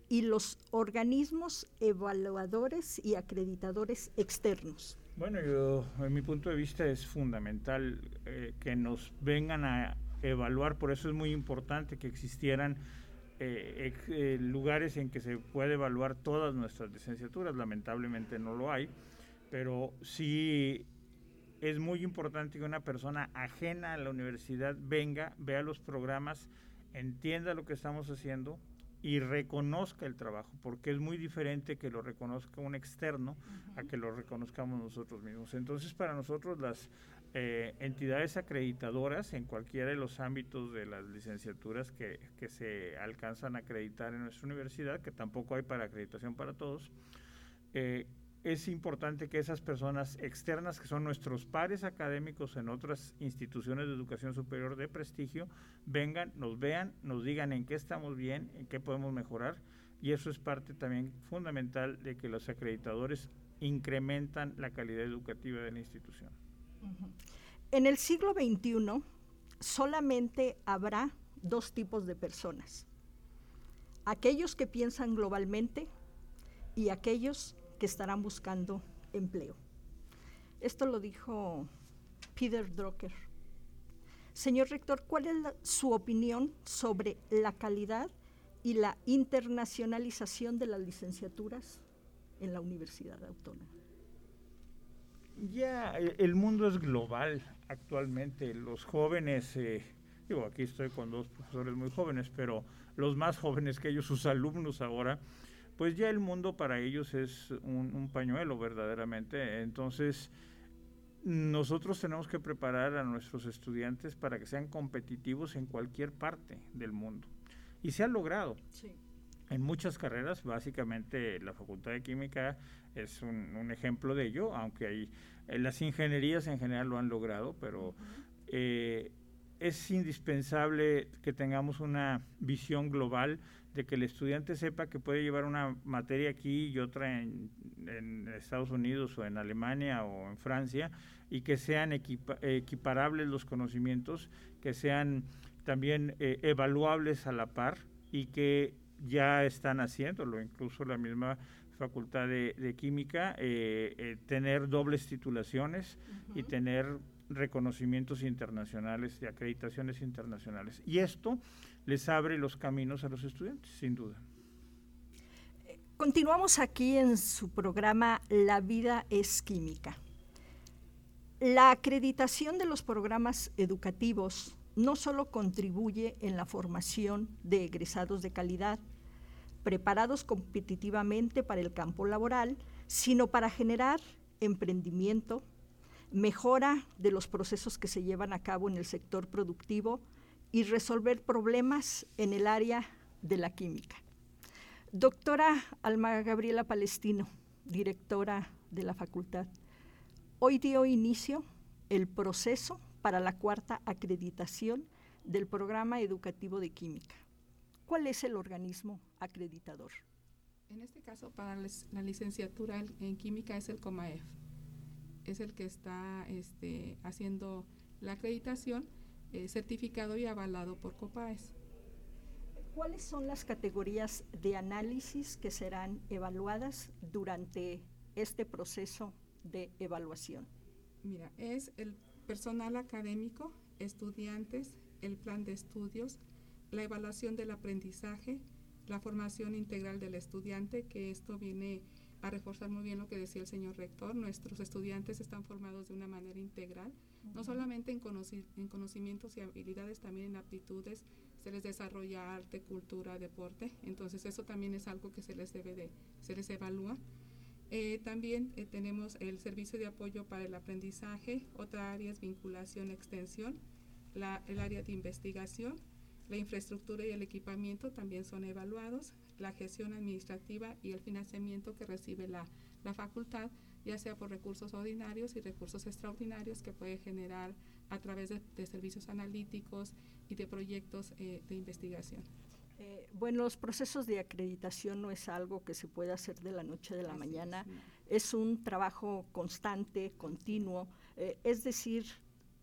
y 0.08 0.22
los 0.22 0.56
organismos 0.70 1.66
evaluadores 1.80 3.04
y 3.04 3.16
acreditadores 3.16 4.12
externos? 4.16 4.96
Bueno, 5.16 5.40
yo, 5.40 5.84
en 6.06 6.12
mi 6.12 6.22
punto 6.22 6.50
de 6.50 6.54
vista 6.54 6.86
es 6.86 7.04
fundamental 7.04 8.00
eh, 8.26 8.54
que 8.60 8.76
nos 8.76 9.12
vengan 9.22 9.64
a 9.64 9.96
evaluar, 10.22 10.78
por 10.78 10.92
eso 10.92 11.08
es 11.08 11.14
muy 11.14 11.32
importante 11.32 11.98
que 11.98 12.06
existieran 12.06 12.76
eh, 13.40 14.38
lugares 14.40 14.96
en 14.98 15.10
que 15.10 15.20
se 15.20 15.38
puede 15.38 15.74
evaluar 15.74 16.14
todas 16.14 16.54
nuestras 16.54 16.92
licenciaturas, 16.92 17.56
lamentablemente 17.56 18.38
no 18.38 18.54
lo 18.54 18.70
hay, 18.70 18.88
pero 19.50 19.92
sí 20.02 20.86
es 21.60 21.78
muy 21.78 22.02
importante 22.02 22.58
que 22.58 22.64
una 22.64 22.80
persona 22.80 23.30
ajena 23.34 23.94
a 23.94 23.98
la 23.98 24.10
universidad 24.10 24.76
venga, 24.78 25.34
vea 25.38 25.62
los 25.62 25.78
programas, 25.78 26.48
entienda 26.94 27.54
lo 27.54 27.64
que 27.64 27.74
estamos 27.74 28.10
haciendo 28.10 28.58
y 29.02 29.20
reconozca 29.20 30.06
el 30.06 30.16
trabajo, 30.16 30.50
porque 30.62 30.90
es 30.90 30.98
muy 30.98 31.16
diferente 31.16 31.76
que 31.76 31.90
lo 31.90 32.02
reconozca 32.02 32.60
un 32.60 32.74
externo 32.74 33.36
a 33.76 33.84
que 33.84 33.96
lo 33.96 34.14
reconozcamos 34.14 34.78
nosotros 34.78 35.22
mismos. 35.22 35.54
Entonces, 35.54 35.94
para 35.94 36.14
nosotros 36.14 36.60
las 36.60 36.90
eh, 37.32 37.74
entidades 37.78 38.36
acreditadoras 38.36 39.32
en 39.32 39.44
cualquiera 39.44 39.88
de 39.88 39.96
los 39.96 40.20
ámbitos 40.20 40.72
de 40.72 40.84
las 40.84 41.04
licenciaturas 41.04 41.92
que, 41.92 42.18
que, 42.36 42.48
se 42.48 42.96
alcanzan 42.98 43.56
a 43.56 43.60
acreditar 43.60 44.12
en 44.12 44.24
nuestra 44.24 44.46
universidad, 44.46 45.00
que 45.00 45.12
tampoco 45.12 45.54
hay 45.54 45.62
para 45.62 45.84
acreditación 45.84 46.34
para 46.34 46.54
todos, 46.54 46.90
eh, 47.72 48.06
es 48.42 48.68
importante 48.68 49.28
que 49.28 49.38
esas 49.38 49.60
personas 49.60 50.16
externas, 50.20 50.80
que 50.80 50.88
son 50.88 51.04
nuestros 51.04 51.44
pares 51.44 51.84
académicos 51.84 52.56
en 52.56 52.68
otras 52.68 53.14
instituciones 53.20 53.86
de 53.86 53.94
educación 53.94 54.34
superior 54.34 54.76
de 54.76 54.88
prestigio, 54.88 55.46
vengan, 55.84 56.32
nos 56.36 56.58
vean, 56.58 56.94
nos 57.02 57.22
digan 57.22 57.52
en 57.52 57.66
qué 57.66 57.74
estamos 57.74 58.16
bien, 58.16 58.50
en 58.56 58.66
qué 58.66 58.80
podemos 58.80 59.12
mejorar, 59.12 59.56
y 60.00 60.12
eso 60.12 60.30
es 60.30 60.38
parte 60.38 60.72
también 60.72 61.12
fundamental 61.28 62.02
de 62.02 62.16
que 62.16 62.28
los 62.28 62.48
acreditadores 62.48 63.28
incrementan 63.60 64.54
la 64.56 64.70
calidad 64.70 65.04
educativa 65.04 65.60
de 65.60 65.72
la 65.72 65.78
institución. 65.80 66.30
En 67.72 67.86
el 67.86 67.98
siglo 67.98 68.32
XXI 68.32 69.02
solamente 69.60 70.56
habrá 70.64 71.10
dos 71.42 71.74
tipos 71.74 72.06
de 72.06 72.16
personas. 72.16 72.86
Aquellos 74.06 74.56
que 74.56 74.66
piensan 74.66 75.14
globalmente 75.14 75.86
y 76.74 76.88
aquellos 76.88 77.54
que 77.80 77.86
estarán 77.86 78.22
buscando 78.22 78.82
empleo. 79.12 79.56
Esto 80.60 80.84
lo 80.84 81.00
dijo 81.00 81.66
Peter 82.38 82.72
Drucker. 82.72 83.12
Señor 84.34 84.68
rector, 84.68 85.02
¿cuál 85.08 85.26
es 85.26 85.36
su 85.62 85.90
opinión 85.92 86.52
sobre 86.64 87.16
la 87.30 87.52
calidad 87.52 88.10
y 88.62 88.74
la 88.74 88.98
internacionalización 89.06 90.58
de 90.58 90.66
las 90.66 90.80
licenciaturas 90.80 91.80
en 92.38 92.52
la 92.52 92.60
Universidad 92.60 93.24
Autónoma? 93.24 93.66
Ya 95.50 95.98
eh, 95.98 96.14
el 96.18 96.34
mundo 96.34 96.68
es 96.68 96.78
global 96.78 97.42
actualmente. 97.68 98.52
Los 98.52 98.84
jóvenes, 98.84 99.56
eh, 99.56 99.82
digo, 100.28 100.44
aquí 100.44 100.64
estoy 100.64 100.90
con 100.90 101.10
dos 101.10 101.28
profesores 101.28 101.74
muy 101.74 101.90
jóvenes, 101.90 102.30
pero 102.36 102.62
los 102.96 103.16
más 103.16 103.38
jóvenes 103.38 103.80
que 103.80 103.88
ellos, 103.88 104.04
sus 104.04 104.26
alumnos 104.26 104.82
ahora, 104.82 105.18
pues 105.80 105.96
ya 105.96 106.10
el 106.10 106.18
mundo 106.18 106.58
para 106.58 106.78
ellos 106.78 107.14
es 107.14 107.52
un, 107.62 108.10
pañuelo 108.12 108.58
verdaderamente. 108.58 109.62
Entonces, 109.62 110.30
nosotros 111.24 111.98
tenemos 111.98 112.28
que 112.28 112.38
preparar 112.38 112.98
a 112.98 113.02
nuestros 113.02 113.46
estudiantes 113.46 114.14
para 114.14 114.38
que 114.38 114.44
sean 114.44 114.68
competitivos 114.68 115.56
en 115.56 115.64
cualquier 115.64 116.12
parte 116.12 116.60
del 116.74 116.92
mundo. 116.92 117.26
Y 117.82 117.92
se 117.92 118.04
ha 118.04 118.08
logrado. 118.08 118.56
En 119.48 119.62
muchas 119.62 119.96
carreras, 119.96 120.44
básicamente 120.44 121.40
la 121.40 121.54
Facultad 121.54 121.92
de 121.92 122.02
Química 122.02 122.58
es 122.94 123.22
un, 123.22 123.70
ejemplo 123.70 124.14
de 124.14 124.26
ello, 124.26 124.54
aunque 124.54 124.86
hay, 124.86 125.10
eh, 125.48 125.58
las 125.58 125.80
ingenierías 125.80 126.46
en 126.46 126.58
general 126.58 126.88
lo 126.88 126.98
han 126.98 127.08
logrado, 127.08 127.56
pero 127.58 127.94
eh, 128.48 129.12
es 129.60 129.90
indispensable 129.90 131.08
que 131.22 131.32
tengamos 131.32 131.80
una 131.80 132.22
visión 132.40 132.90
global 132.90 133.38
de 133.74 133.84
que 133.84 133.94
el 133.94 134.02
estudiante 134.02 134.56
sepa 134.56 134.88
que 134.88 134.98
puede 134.98 135.22
llevar 135.22 135.44
una 135.44 135.76
materia 135.84 136.30
aquí 136.30 136.66
y 136.66 136.78
otra 136.78 137.20
en, 137.20 137.50
Estados 138.36 138.70
Unidos 138.70 139.16
o 139.18 139.24
en 139.24 139.36
Alemania 139.36 140.04
o 140.04 140.30
en 140.30 140.36
Francia 140.36 140.90
y 141.28 141.40
que 141.40 141.56
sean 141.56 141.92
equiparables 141.92 143.26
los 143.26 143.44
conocimientos, 143.44 144.30
que 144.60 144.74
sean 144.74 145.24
también 145.64 146.14
eh, 146.18 146.38
evaluables 146.42 147.26
a 147.26 147.32
la 147.32 147.46
par 147.46 147.78
y 148.12 148.26
que 148.26 148.74
ya 149.06 149.44
están 149.44 149.80
haciéndolo, 149.80 150.40
incluso 150.40 150.84
la 150.84 150.98
misma 150.98 151.38
Facultad 151.78 152.28
de, 152.28 152.74
Química, 152.76 153.34
eh, 153.38 153.94
eh, 153.96 154.16
tener 154.26 154.68
dobles 154.68 155.06
titulaciones 155.06 155.98
y 156.34 156.42
tener 156.42 156.98
reconocimientos 157.30 158.22
internacionales 158.22 159.18
y 159.22 159.26
acreditaciones 159.26 160.02
internacionales. 160.02 160.82
Y 160.84 160.98
esto 160.98 161.38
les 161.86 162.08
abre 162.08 162.36
los 162.36 162.56
caminos 162.56 163.04
a 163.04 163.08
los 163.08 163.24
estudiantes, 163.24 163.70
sin 163.78 163.94
duda. 163.94 164.16
Continuamos 165.96 166.58
aquí 166.58 166.96
en 166.96 167.16
su 167.16 167.50
programa 167.50 168.20
La 168.28 168.60
vida 168.60 169.06
es 169.10 169.42
química. 169.42 169.96
La 171.40 171.70
acreditación 171.70 172.58
de 172.58 172.66
los 172.66 172.82
programas 172.82 173.50
educativos 173.56 174.56
no 174.76 174.96
solo 174.96 175.30
contribuye 175.30 176.16
en 176.20 176.36
la 176.36 176.46
formación 176.46 177.28
de 177.42 177.64
egresados 177.64 178.22
de 178.22 178.30
calidad, 178.30 178.78
preparados 179.62 180.24
competitivamente 180.24 181.42
para 181.42 181.60
el 181.60 181.72
campo 181.72 182.06
laboral, 182.06 182.56
sino 182.86 183.26
para 183.26 183.50
generar 183.50 184.00
emprendimiento, 184.40 185.42
mejora 186.10 186.86
de 186.98 187.10
los 187.10 187.28
procesos 187.28 187.78
que 187.78 187.88
se 187.88 188.02
llevan 188.02 188.32
a 188.32 188.42
cabo 188.42 188.68
en 188.68 188.76
el 188.76 188.84
sector 188.84 189.28
productivo 189.28 190.00
y 190.52 190.64
resolver 190.64 191.22
problemas 191.22 192.06
en 192.16 192.32
el 192.32 192.46
área 192.46 192.86
de 193.22 193.36
la 193.36 193.50
química. 193.54 193.96
Doctora 194.92 195.62
Alma 195.82 196.20
Gabriela 196.22 196.64
Palestino, 196.64 197.28
directora 197.64 198.50
de 198.70 198.82
la 198.82 198.94
facultad, 198.94 199.46
hoy 200.40 200.58
dio 200.58 200.84
inicio 200.84 201.44
el 201.88 202.08
proceso 202.08 202.80
para 203.02 203.20
la 203.20 203.36
cuarta 203.36 203.80
acreditación 203.84 204.88
del 205.24 205.46
programa 205.46 206.00
educativo 206.00 206.60
de 206.60 206.70
química. 206.70 207.14
¿Cuál 207.86 208.06
es 208.06 208.24
el 208.24 208.36
organismo 208.36 209.00
acreditador? 209.20 209.92
En 210.70 210.82
este 210.82 211.02
caso, 211.02 211.30
para 211.30 211.56
la 211.56 212.02
licenciatura 212.02 212.84
en 213.00 213.16
química 213.16 213.56
es 213.56 213.68
el 213.68 213.78
COMAEF. 213.78 214.22
Es 215.30 215.38
el 215.38 215.54
que 215.54 215.64
está 215.64 216.26
este, 216.28 216.98
haciendo 217.04 217.64
la 218.00 218.12
acreditación, 218.12 218.88
eh, 219.32 219.46
certificado 219.46 220.16
y 220.16 220.26
avalado 220.26 220.76
por 220.76 220.96
COPAES. 220.96 221.52
¿Cuáles 222.74 223.04
son 223.04 223.28
las 223.28 223.44
categorías 223.44 224.24
de 224.42 224.56
análisis 224.56 225.36
que 225.36 225.52
serán 225.52 226.00
evaluadas 226.08 226.90
durante 227.12 227.80
este 228.16 228.44
proceso 228.44 229.14
de 229.44 229.70
evaluación? 229.78 230.48
Mira, 231.04 231.30
es 231.38 231.70
el 231.76 231.94
personal 232.26 232.74
académico, 232.74 233.52
estudiantes, 233.78 234.74
el 235.00 235.16
plan 235.16 235.44
de 235.44 235.52
estudios, 235.52 236.18
la 236.72 236.82
evaluación 236.82 237.36
del 237.36 237.52
aprendizaje, 237.52 238.40
la 238.88 238.98
formación 238.98 239.54
integral 239.54 240.00
del 240.00 240.16
estudiante, 240.16 240.86
que 240.88 241.12
esto 241.12 241.38
viene 241.38 241.84
a 242.22 242.30
reforzar 242.30 242.68
muy 242.68 242.82
bien 242.82 242.98
lo 242.98 243.08
que 243.08 243.18
decía 243.18 243.42
el 243.42 243.48
señor 243.48 243.76
rector. 243.76 244.14
Nuestros 244.14 244.60
estudiantes 244.60 245.20
están 245.20 245.44
formados 245.44 245.88
de 245.88 245.94
una 245.94 246.06
manera 246.06 246.38
integral, 246.38 246.92
no 247.34 247.44
solamente 247.44 247.92
en, 247.92 248.00
en, 248.56 248.68
conocimientos 248.68 249.36
y 249.36 249.40
habilidades, 249.40 250.00
también 250.00 250.26
en 250.26 250.36
aptitudes. 250.36 251.04
Se 251.42 251.50
les 251.50 251.62
desarrolla 251.62 252.34
arte, 252.34 252.60
cultura, 252.60 253.18
deporte. 253.18 253.72
Entonces 253.82 254.26
eso 254.26 254.44
también 254.44 254.74
es 254.74 254.88
algo 254.88 255.12
que 255.12 255.22
se 255.22 255.34
les 255.34 255.52
debe 255.52 255.74
de, 255.74 255.90
se 256.20 256.36
les 256.36 256.50
evalúa. 256.50 256.98
Eh, 257.70 258.00
también 258.04 258.52
eh, 258.56 258.66
tenemos 258.66 259.16
el 259.20 259.38
servicio 259.38 259.78
de 259.78 259.86
apoyo 259.86 260.24
para 260.24 260.44
el 260.44 260.54
aprendizaje, 260.54 261.46
otra 261.54 261.92
área 261.92 262.10
es 262.10 262.20
vinculación, 262.20 262.90
extensión, 262.90 263.60
la, 264.12 264.42
el 264.48 264.58
área 264.58 264.82
de 264.82 264.90
investigación 264.90 265.76
la 266.30 266.36
infraestructura 266.36 267.04
y 267.04 267.10
el 267.10 267.22
equipamiento 267.22 267.90
también 267.90 268.24
son 268.24 268.44
evaluados, 268.44 269.12
la 269.40 269.52
gestión 269.52 269.92
administrativa 269.92 270.76
y 270.82 270.92
el 270.92 271.00
financiamiento 271.00 271.74
que 271.74 271.86
recibe 271.86 272.28
la, 272.28 272.46
facultad, 272.94 273.50
ya 273.84 273.98
sea 273.98 274.16
por 274.16 274.30
recursos 274.30 274.74
ordinarios 274.74 275.36
y 275.36 275.40
recursos 275.40 275.86
extraordinarios 275.86 276.62
que 276.62 276.72
puede 276.72 276.98
generar 276.98 277.54
a 277.88 277.98
través 277.98 278.30
de, 278.30 278.66
servicios 278.66 279.08
analíticos 279.08 279.94
y 280.28 280.34
de 280.34 280.46
proyectos 280.46 281.14
eh, 281.18 281.42
de 281.48 281.54
investigación. 281.54 282.22
Eh, 282.78 283.06
bueno, 283.12 283.42
los 283.44 283.56
procesos 283.56 284.06
de 284.06 284.20
acreditación 284.20 285.02
no 285.02 285.10
es 285.10 285.28
algo 285.28 285.62
que 285.64 285.74
se 285.74 285.88
pueda 285.88 286.14
hacer 286.14 286.40
de 286.40 286.52
la 286.52 286.62
noche 286.62 286.98
a 286.98 287.02
la 287.02 287.14
mañana, 287.14 287.66
es, 288.08 288.32
un 288.32 288.62
trabajo 288.62 289.26
constante, 289.32 290.12
continuo, 290.16 290.88
Eh, 291.20 291.36
es 291.44 291.64
decir, 291.64 292.06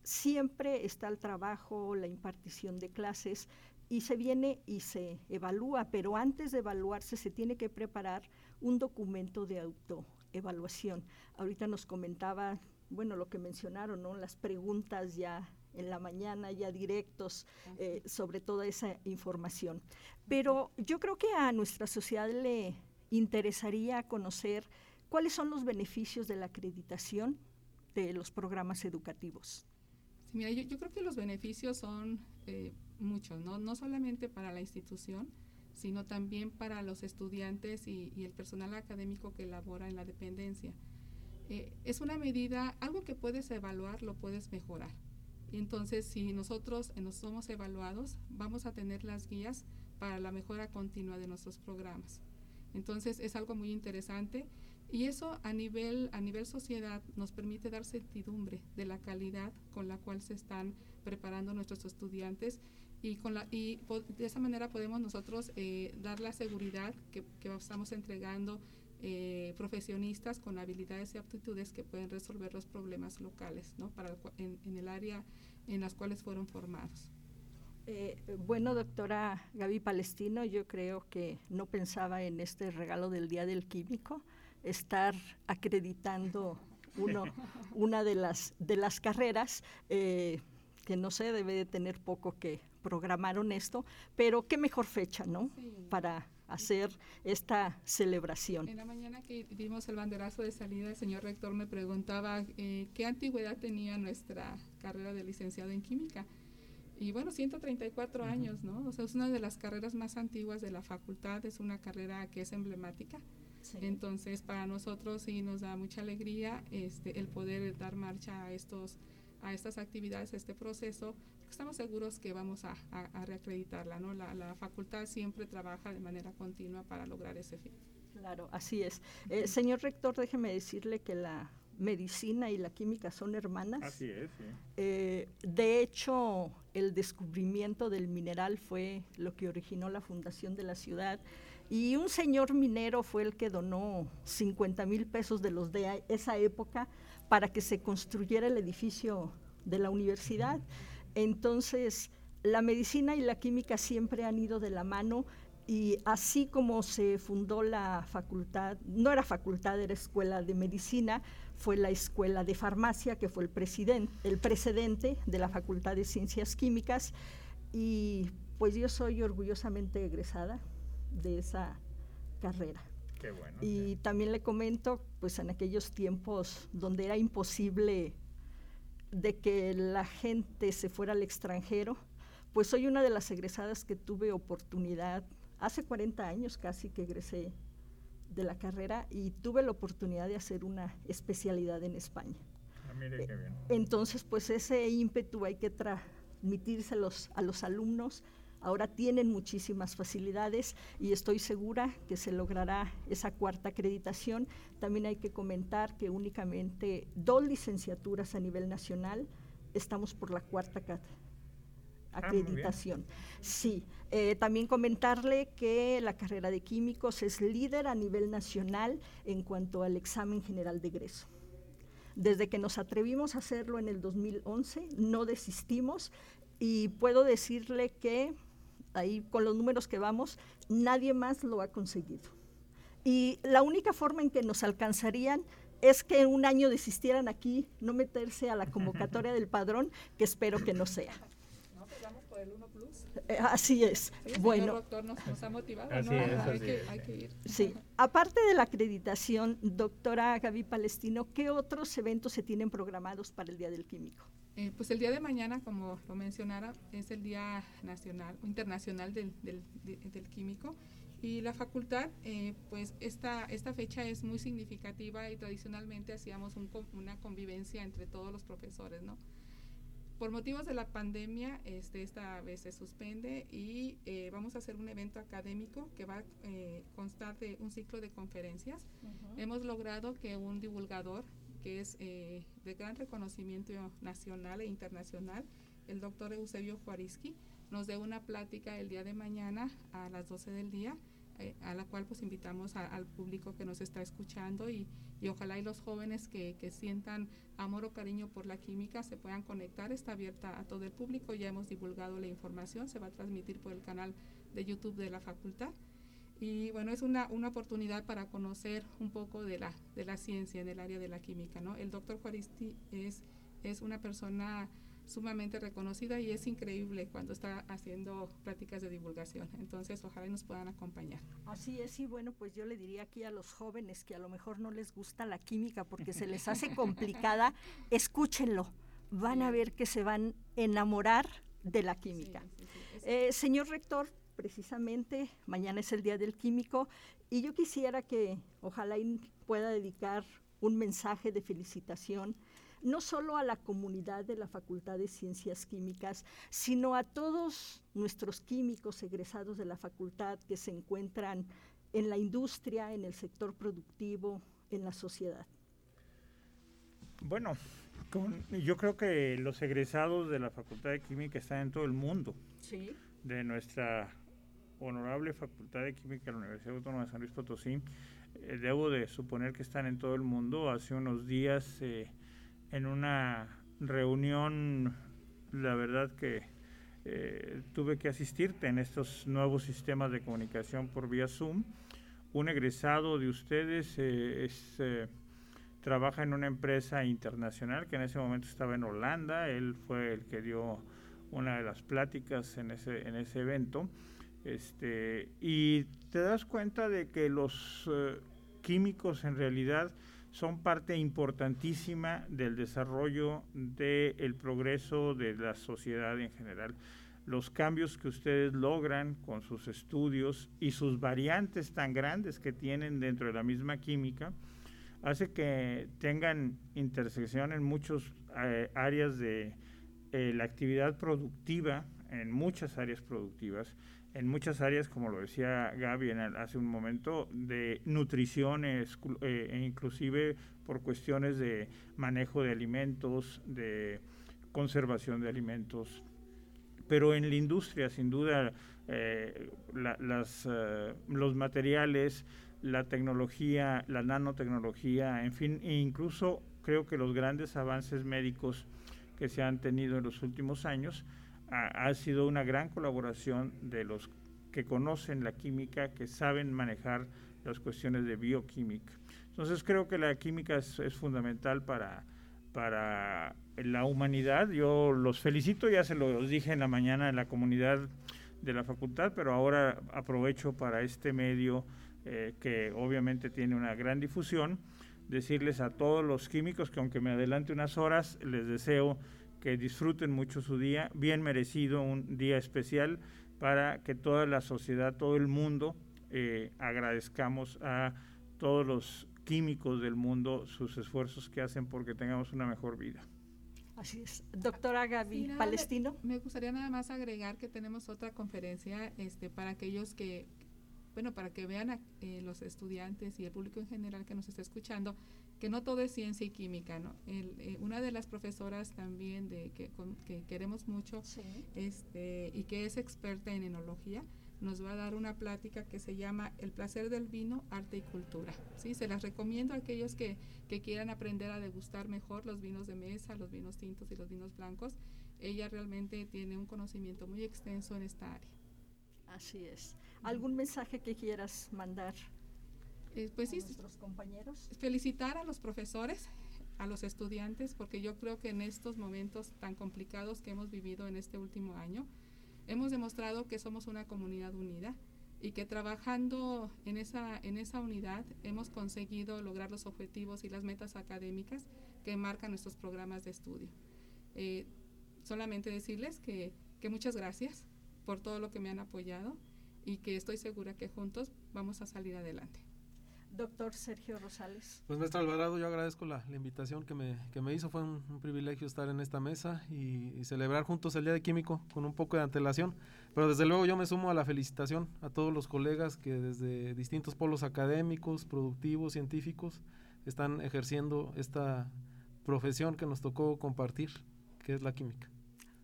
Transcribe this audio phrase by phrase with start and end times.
[0.01, 3.49] siempre está el trabajo, la impartición de clases
[3.89, 8.23] y se viene y se evalúa, pero antes de evaluarse se tiene que preparar
[8.59, 11.03] un documento de autoevaluación.
[11.35, 12.59] Ahorita nos comentaba,
[12.89, 14.15] bueno, lo que mencionaron, ¿no?
[14.15, 17.45] Las preguntas ya en la mañana, ya directos
[17.77, 19.81] eh, sobre toda esa información.
[20.27, 22.75] Pero yo creo que a nuestra sociedad le
[23.09, 24.67] interesaría conocer
[25.09, 27.37] cuáles son los beneficios de la acreditación
[27.95, 29.65] de los programas educativos.
[30.31, 33.59] Sí, mira, yo, creo que los beneficios son eh, muchos, ¿no?
[33.59, 35.29] no solamente para la institución,
[35.73, 40.73] sino también para los estudiantes y, el personal académico que labora en la dependencia.
[41.49, 44.91] Eh, es una medida, algo que puedes evaluar, lo puedes mejorar.
[45.51, 49.65] Y entonces, si nosotros nos somos evaluados, vamos a tener las guías
[49.99, 52.21] para la mejora continua de nuestros programas.
[52.73, 54.47] Entonces, es algo muy interesante
[54.91, 59.87] y eso a nivel, a nivel sociedad nos permite dar certidumbre de la calidad con
[59.87, 60.75] la cual se están
[61.07, 62.59] preparando nuestros estudiantes
[63.01, 63.79] y, con la, y
[64.17, 68.59] de esa manera podemos nosotros eh, dar la seguridad que, que estamos entregando
[69.01, 73.89] eh, profesionistas con habilidades y aptitudes que pueden resolver los problemas locales ¿no?
[73.91, 75.23] Para en, en, el área
[75.69, 77.09] en las cuales fueron formados.
[77.85, 83.45] Eh, bueno, doctora Gaby Palestino, yo creo que no pensaba en este regalo del Día
[83.45, 84.21] del Químico,
[84.63, 85.15] estar
[85.47, 86.59] acreditando
[86.97, 87.23] uno,
[87.75, 89.63] una de las, de las carreras.
[89.87, 90.41] Eh,
[90.87, 93.83] que no sé, debe de tener poco que programaron esto,
[94.15, 95.51] pero qué mejor fecha, ¿no?
[95.89, 98.69] Para hacer esta celebración.
[98.69, 102.87] En la mañana que vimos el banderazo de salida, el señor rector me preguntaba eh,
[102.93, 106.25] qué antigüedad tenía nuestra carrera de licenciado en química.
[106.95, 108.87] Y bueno, 134 años, ¿no?
[108.87, 112.27] O sea, es una de las carreras más antiguas de la facultad, es una carrera
[112.27, 113.19] que es emblemática.
[113.81, 118.97] Entonces, para nosotros sí nos da mucha alegría este, el poder dar marcha a estos
[119.41, 121.15] a estas actividades, a este proceso,
[121.49, 122.75] estamos seguros que vamos a,
[123.25, 123.99] reacreditarla.
[123.99, 124.13] ¿no?
[124.13, 127.73] La, facultad siempre trabaja de manera continua para lograr ese fin.
[128.13, 129.01] Claro, así es.
[129.29, 133.83] Eh, señor rector, déjeme decirle que la medicina y la química son hermanas.
[133.83, 134.31] Así es.
[134.77, 140.75] Eh, de hecho, el descubrimiento del mineral fue lo que originó la fundación de la
[140.75, 141.19] ciudad.
[141.69, 146.37] Y un señor minero fue el que donó 50 mil pesos de los de esa
[146.37, 146.87] época
[147.29, 149.31] para que se construyera el edificio
[149.65, 150.59] de la universidad.
[151.15, 152.11] Entonces,
[152.43, 155.25] la medicina y la química siempre han ido de la mano
[155.65, 161.21] y así como se fundó la facultad, no era facultad, era escuela de medicina,
[161.57, 166.05] fue la escuela de farmacia que fue el, presidente, el precedente de la facultad de
[166.05, 167.13] ciencias químicas
[167.73, 170.59] y pues yo soy orgullosamente egresada
[171.11, 171.77] de esa
[172.41, 172.81] carrera
[173.61, 178.13] y también le comento, pues en aquellos tiempos donde era imposible
[179.11, 181.97] de que la gente se fuera al extranjero,
[182.53, 185.23] pues soy una de las egresadas que tuve oportunidad,
[185.59, 187.53] hace 40 años casi que egresé
[188.35, 192.35] de la carrera y tuve la oportunidad de hacer una especialidad en España.
[192.87, 192.93] Ah,
[193.69, 198.23] entonces, pues ese ímpetu hay que transmitírselos a los alumnos
[198.61, 204.47] Ahora tienen muchísimas facilidades y estoy segura que se logrará esa cuarta acreditación.
[204.79, 209.27] También hay que comentar que únicamente dos licenciaturas a nivel nacional
[209.73, 210.99] estamos por la cuarta ah,
[212.13, 213.05] acreditación.
[213.41, 219.43] sí, eh, también comentarle que la carrera de químicos es líder a nivel nacional en
[219.43, 221.27] cuanto al examen general de egreso.
[222.15, 226.11] Desde que nos atrevimos a hacerlo en el 2011, no desistimos
[226.57, 228.33] y puedo decirle que
[228.97, 230.39] ahí con los números que vamos,
[230.69, 232.29] nadie más lo ha conseguido.
[233.03, 235.43] Y la única forma en que nos alcanzarían
[235.81, 240.63] es que un año desistieran aquí, no meterse a la convocatoria del padrón, que espero
[240.63, 241.13] que no sea.
[241.77, 243.05] No, pues vamos por el 1 Plus.
[243.27, 244.11] Eh, así es.
[244.41, 244.73] bueno.
[244.73, 246.15] Doctor nos, ha motivado, así ¿no?
[246.15, 247.29] Es, hay, que, hay, que, ir.
[247.45, 247.75] Sí.
[247.97, 253.57] Aparte de la acreditación, doctora Gaby Palestino, ¿qué otros eventos se tienen programados para el
[253.57, 254.25] Día del Químico?
[254.57, 259.13] Eh, pues el día de mañana, como lo mencionara, es el Día Nacional o Internacional
[259.13, 260.75] del, del, del Químico
[261.21, 266.71] y la facultad, eh, pues esta, esta fecha es muy significativa y tradicionalmente hacíamos un,
[266.93, 269.15] una convivencia entre todos los profesores, ¿no?
[270.17, 274.75] Por motivos de la pandemia, este, esta vez se suspende y eh, vamos a hacer
[274.75, 276.23] un evento académico que va a
[276.95, 278.83] constar de un ciclo de conferencias.
[279.37, 281.23] Hemos logrado que un divulgador
[281.67, 285.43] que es eh, de gran reconocimiento nacional e internacional,
[285.89, 287.35] el doctor Eusebio Juariski,
[287.71, 290.95] nos dé una plática el día de mañana a las 12 del día
[291.39, 294.87] eh, a la cual pues invitamos al público que nos está escuchando y,
[295.19, 299.17] y ojalá y los jóvenes que, que, sientan amor o cariño por la química se
[299.17, 303.07] puedan conectar, está abierta a todo el público, ya hemos divulgado la información, se va
[303.07, 304.15] a transmitir por el canal
[304.55, 305.73] de YouTube de la facultad
[306.39, 310.61] y bueno, es una, una oportunidad para conocer un poco de la, de la ciencia
[310.61, 311.75] en el área de la química, ¿no?
[311.75, 313.23] El doctor Juaristi es,
[313.63, 314.69] es una persona
[315.07, 319.49] sumamente reconocida y es increíble cuando está haciendo prácticas de divulgación.
[319.57, 321.21] Entonces, ojalá nos puedan acompañar.
[321.45, 324.29] Así es, y bueno, pues yo le diría aquí a los jóvenes que a lo
[324.29, 327.53] mejor no les gusta la química porque se les hace complicada,
[327.89, 328.67] escúchenlo.
[329.09, 331.25] Van a ver que se van a enamorar
[331.63, 332.43] de la química.
[333.03, 336.87] eh, señor rector, precisamente mañana es el Día del Químico
[337.29, 338.95] y yo quisiera que ojalá
[339.45, 340.23] pueda dedicar
[340.61, 342.35] un mensaje de felicitación
[342.83, 348.39] no solo a la comunidad de la Facultad de Ciencias Químicas, sino a todos nuestros
[348.39, 351.47] químicos egresados de la facultad que se encuentran
[351.91, 355.47] en la industria, en el sector productivo, en la sociedad.
[357.23, 357.57] Bueno,
[358.51, 362.35] yo creo que los egresados de la Facultad de Química están en todo el mundo.
[362.61, 362.95] Sí.
[363.23, 364.13] De nuestra
[364.79, 367.81] honorable Facultad de Química de la Universidad Autónoma de San Luis Potosí.
[368.35, 370.69] Eh, debo de suponer que están en todo el mundo.
[370.69, 372.09] Hace unos días, eh,
[372.71, 373.47] en una
[373.79, 374.95] reunión,
[375.51, 376.43] la verdad que
[377.05, 381.63] eh, tuve que asistirte en estos nuevos sistemas de comunicación por vía Zoom.
[382.33, 384.77] Un egresado de ustedes es,
[385.81, 389.49] trabaja en una empresa internacional que en ese momento estaba en Holanda.
[389.49, 390.79] Él fue el que dio
[391.31, 393.89] una de las pláticas en ese, en ese evento
[394.47, 398.19] este, y te das cuenta de que los eh,
[398.61, 399.91] químicos en realidad
[400.31, 406.75] son parte importantísima del desarrollo del progreso de la sociedad en general.
[407.25, 413.01] Los cambios que ustedes logran con sus estudios y sus variantes tan grandes que tienen
[413.01, 414.31] dentro de la misma química,
[415.01, 419.53] hace que tengan intersección en muchas eh, áreas de
[420.13, 423.75] eh, la actividad productiva, en muchas áreas productivas,
[424.17, 428.85] en muchas áreas, como lo decía Gaby hace un momento, de nutrición eh,
[429.21, 434.01] e inclusive por cuestiones de manejo de alimentos, de
[434.51, 436.03] conservación de alimentos.
[436.87, 438.53] Pero en la industria, sin duda,
[438.87, 442.25] eh, las, eh, los materiales,
[442.63, 448.65] la tecnología, la nanotecnología, en fin, e incluso creo que los grandes avances médicos
[449.19, 451.05] que se han tenido en los últimos años,
[451.49, 454.09] ha, sido una gran colaboración de los
[454.51, 457.07] que conocen la química, que saben manejar
[457.45, 458.93] las cuestiones de bioquímica.
[459.29, 462.03] Entonces creo que la química es, fundamental para,
[462.53, 464.49] para la humanidad.
[464.49, 467.87] Yo los felicito, ya se los dije en la mañana en la comunidad
[468.41, 471.65] de la facultad, pero ahora aprovecho para este medio
[472.05, 474.59] eh, que obviamente tiene una gran difusión,
[475.07, 478.97] decirles a todos los químicos que aunque me adelante unas horas, les deseo
[479.47, 482.99] que disfruten mucho su día, bien merecido, un día especial
[483.39, 485.73] para que toda la sociedad, todo el mundo,
[486.09, 487.93] eh, agradezcamos a
[488.39, 493.07] todos los químicos del mundo sus esfuerzos que hacen porque tengamos una mejor vida.
[493.77, 494.21] Así es.
[494.33, 495.95] Doctora Gaby Palestino.
[496.03, 500.27] Me, gustaría nada más agregar que tenemos otra conferencia este, para aquellos que,
[500.97, 504.27] bueno, para que vean a eh, los estudiantes y el público en general que nos
[504.29, 504.95] está escuchando,
[505.39, 506.95] que no todo es ciencia y química, ¿no?
[507.05, 509.69] Eh, una de las profesoras también de que,
[510.27, 511.03] queremos mucho
[511.53, 514.03] este, y que es experta en enología,
[514.41, 517.81] nos va a dar una plática que se llama El placer del vino, arte y
[517.81, 518.33] cultura.
[518.55, 518.73] ¿sí?
[518.73, 520.17] Se las recomiendo a aquellos que,
[520.47, 524.09] que quieran aprender a degustar mejor los vinos de mesa, los vinos tintos y los
[524.09, 524.73] vinos blancos.
[525.19, 528.36] Ella realmente tiene un conocimiento muy extenso en esta área.
[529.07, 529.75] Así es.
[530.03, 531.93] ¿Algún mensaje que quieras mandar
[532.97, 534.49] eh, pues sí, nuestros compañeros.
[534.59, 536.09] Felicitar a los profesores,
[536.57, 540.87] a los estudiantes, porque yo creo que en estos momentos tan complicados que hemos vivido
[540.87, 541.85] en este último año,
[542.47, 544.73] hemos demostrado que somos una comunidad unida
[545.21, 550.43] y que trabajando en esa, en esa unidad hemos conseguido lograr los objetivos y las
[550.43, 551.45] metas académicas
[551.85, 553.49] que marcan nuestros programas de estudio.
[554.15, 554.47] Eh,
[555.03, 557.45] solamente decirles que, que muchas gracias
[557.87, 559.15] por todo lo que me han apoyado
[559.63, 562.41] y que estoy segura que juntos vamos a salir adelante.
[563.15, 564.61] Doctor Sergio Rosales.
[564.67, 567.49] Pues maestra Alvarado, yo agradezco la, invitación que me, que me, hizo.
[567.49, 571.63] Fue un, privilegio estar en esta mesa y, celebrar juntos el Día de Químico con
[571.63, 572.55] un poco de antelación.
[572.93, 576.53] Pero desde luego yo me sumo a la felicitación a todos los colegas que desde
[576.55, 579.39] distintos polos académicos, productivos, científicos,
[579.85, 581.49] están ejerciendo esta
[582.03, 583.71] profesión que nos tocó compartir,
[584.25, 584.91] que es la química.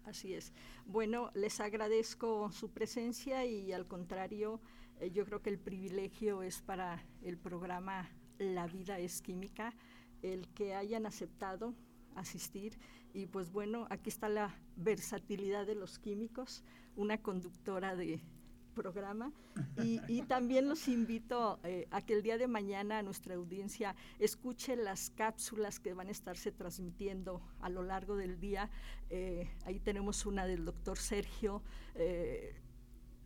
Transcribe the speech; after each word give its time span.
Así 0.06 0.34
es. 0.34 0.51
Bueno, 0.86 1.32
les 1.34 1.60
agradezco 1.60 2.51
su 2.51 2.72
presencia 2.72 3.45
y 3.45 3.72
al 3.72 3.88
contrario, 3.88 4.60
eh, 4.99 5.12
yo 5.12 5.26
creo 5.26 5.41
que 5.41 5.49
el 5.49 5.60
privilegio 5.60 6.43
es 6.43 6.62
para 6.62 7.06
el 7.22 7.38
programa 7.38 8.10
La 8.38 8.68
vida 8.68 8.99
es 8.99 9.22
química, 9.22 9.74
el 10.22 10.47
que 10.49 10.76
hayan 10.76 11.06
aceptado 11.06 11.74
asistir 12.16 12.78
y 13.14 13.28
pues 13.28 13.51
bueno, 13.51 13.88
aquí 13.89 14.10
está 14.10 14.28
la 14.28 14.56
versatilidad 14.76 15.68
de 15.68 15.76
los 15.76 15.99
químicos, 15.99 16.64
una 16.95 17.22
conductora 17.22 17.95
de 17.95 18.22
programa 18.74 19.32
y, 19.78 20.21
también 20.24 20.67
los 20.67 20.88
invito 20.88 21.59
eh, 21.63 21.88
a 21.91 22.01
que 22.01 22.13
el 22.13 22.24
día 22.24 22.38
de 22.38 22.47
mañana 22.47 23.01
nuestra 23.01 23.36
audiencia 23.36 23.95
escuche 24.19 24.76
las 24.76 25.09
cápsulas 25.11 25.80
que 25.80 25.93
van 25.93 26.07
a 26.07 26.11
estarse 26.11 26.51
transmitiendo 26.51 27.41
a 27.61 27.69
lo 27.69 27.84
largo 27.84 28.15
del 28.15 28.39
día. 28.39 28.69
Eh, 29.09 29.49
ahí 29.65 29.80
tenemos 29.80 30.26
una 30.26 30.45
del 30.45 30.65
doctor 30.65 30.97
Sergio. 30.97 31.61
Eh, 31.95 32.55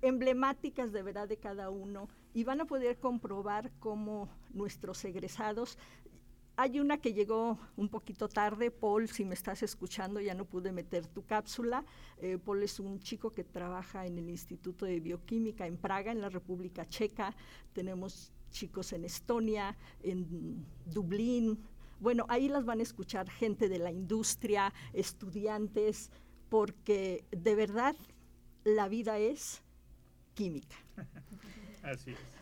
emblemáticas 0.02 0.92
de 0.92 1.02
verdad 1.02 1.28
de 1.28 1.38
cada 1.38 1.70
uno 1.70 2.08
y 2.34 2.44
van 2.44 2.62
a 2.62 2.66
poder 2.66 3.00
comprobar 3.00 3.72
cómo 3.80 4.30
nuestros 4.52 5.04
egresados 5.06 5.78
hay 6.58 6.80
una 6.80 6.98
que 6.98 7.14
llegó 7.14 7.60
un 7.76 7.88
poquito 7.88 8.28
tarde, 8.28 8.72
Paul, 8.72 9.08
si 9.08 9.24
me 9.24 9.36
estás 9.36 9.62
escuchando, 9.62 10.20
ya 10.20 10.34
no 10.34 10.44
pude 10.44 10.72
meter 10.72 11.06
tu 11.06 11.24
cápsula. 11.24 11.86
Eh, 12.18 12.40
Paul 12.44 12.64
es 12.64 12.80
un 12.80 13.00
chico 13.00 13.32
que 13.32 13.44
trabaja 13.44 14.08
en 14.08 14.18
el 14.18 14.28
Instituto 14.28 14.88
de 14.88 15.00
Bioquímica 15.00 15.68
en 15.68 15.78
Praga, 15.78 16.12
en 16.12 16.20
la 16.20 16.30
República 16.30 16.84
Checa. 16.88 17.36
Tenemos 17.74 18.34
chicos 18.50 18.92
en 18.94 19.06
Estonia, 19.06 19.78
en 20.02 20.66
Dublín. 20.88 21.60
Bueno, 22.00 22.26
ahí 22.28 22.50
las 22.50 22.66
van 22.66 22.80
a 22.80 22.84
escuchar 22.84 23.30
gente 23.30 23.70
de 23.70 23.78
la 23.78 23.92
industria, 23.92 24.74
estudiantes, 24.94 26.10
porque 26.50 27.24
de 27.30 27.54
verdad 27.54 27.96
la 28.64 28.88
vida 28.88 29.20
es 29.20 29.62
química. 30.34 30.76
Así 31.84 32.12
es. 32.12 32.37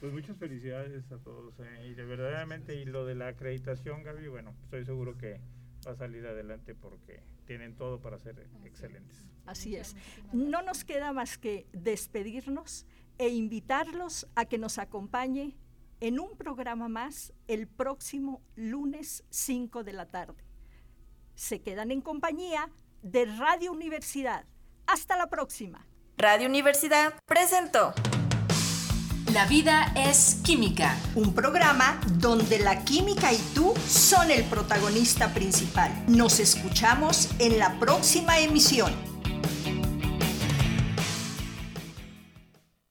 Pues 0.00 0.12
muchas 0.12 0.36
felicidades 0.38 1.10
a 1.12 1.18
todos. 1.18 1.54
Eh, 1.60 1.88
y 1.90 1.94
de 1.94 2.04
verdaderamente, 2.04 2.74
y 2.74 2.86
lo 2.86 3.04
de 3.04 3.14
la 3.14 3.28
acreditación, 3.28 4.02
Gaby, 4.02 4.28
bueno, 4.28 4.54
estoy 4.64 4.84
seguro 4.84 5.18
que 5.18 5.40
va 5.86 5.92
a 5.92 5.96
salir 5.96 6.26
adelante 6.26 6.74
porque 6.74 7.22
tienen 7.46 7.76
todo 7.76 8.00
para 8.00 8.18
ser 8.18 8.48
excelentes. 8.64 9.26
Así 9.46 9.76
es. 9.76 9.96
No 10.32 10.62
nos 10.62 10.84
queda 10.84 11.12
más 11.12 11.36
que 11.36 11.66
despedirnos 11.72 12.86
e 13.18 13.28
invitarlos 13.28 14.26
a 14.34 14.46
que 14.46 14.56
nos 14.56 14.78
acompañe 14.78 15.56
en 16.00 16.18
un 16.18 16.36
programa 16.36 16.88
más 16.88 17.32
el 17.46 17.68
próximo 17.68 18.42
lunes 18.56 19.24
5 19.30 19.84
de 19.84 19.92
la 19.92 20.06
tarde. 20.06 20.44
Se 21.34 21.60
quedan 21.60 21.90
en 21.90 22.00
compañía 22.00 22.70
de 23.02 23.26
Radio 23.26 23.72
Universidad. 23.72 24.46
Hasta 24.86 25.16
la 25.16 25.28
próxima. 25.28 25.86
Radio 26.16 26.48
Universidad 26.48 27.14
presentó. 27.26 27.92
La 29.32 29.46
vida 29.46 29.92
es 29.94 30.38
química. 30.42 30.96
Un 31.14 31.32
programa 31.34 32.00
donde 32.18 32.58
la 32.58 32.84
química 32.84 33.32
y 33.32 33.38
tú 33.54 33.74
son 33.86 34.30
el 34.30 34.42
protagonista 34.44 35.32
principal. 35.32 35.92
Nos 36.08 36.40
escuchamos 36.40 37.28
en 37.38 37.58
la 37.58 37.78
próxima 37.78 38.40
emisión. 38.40 39.09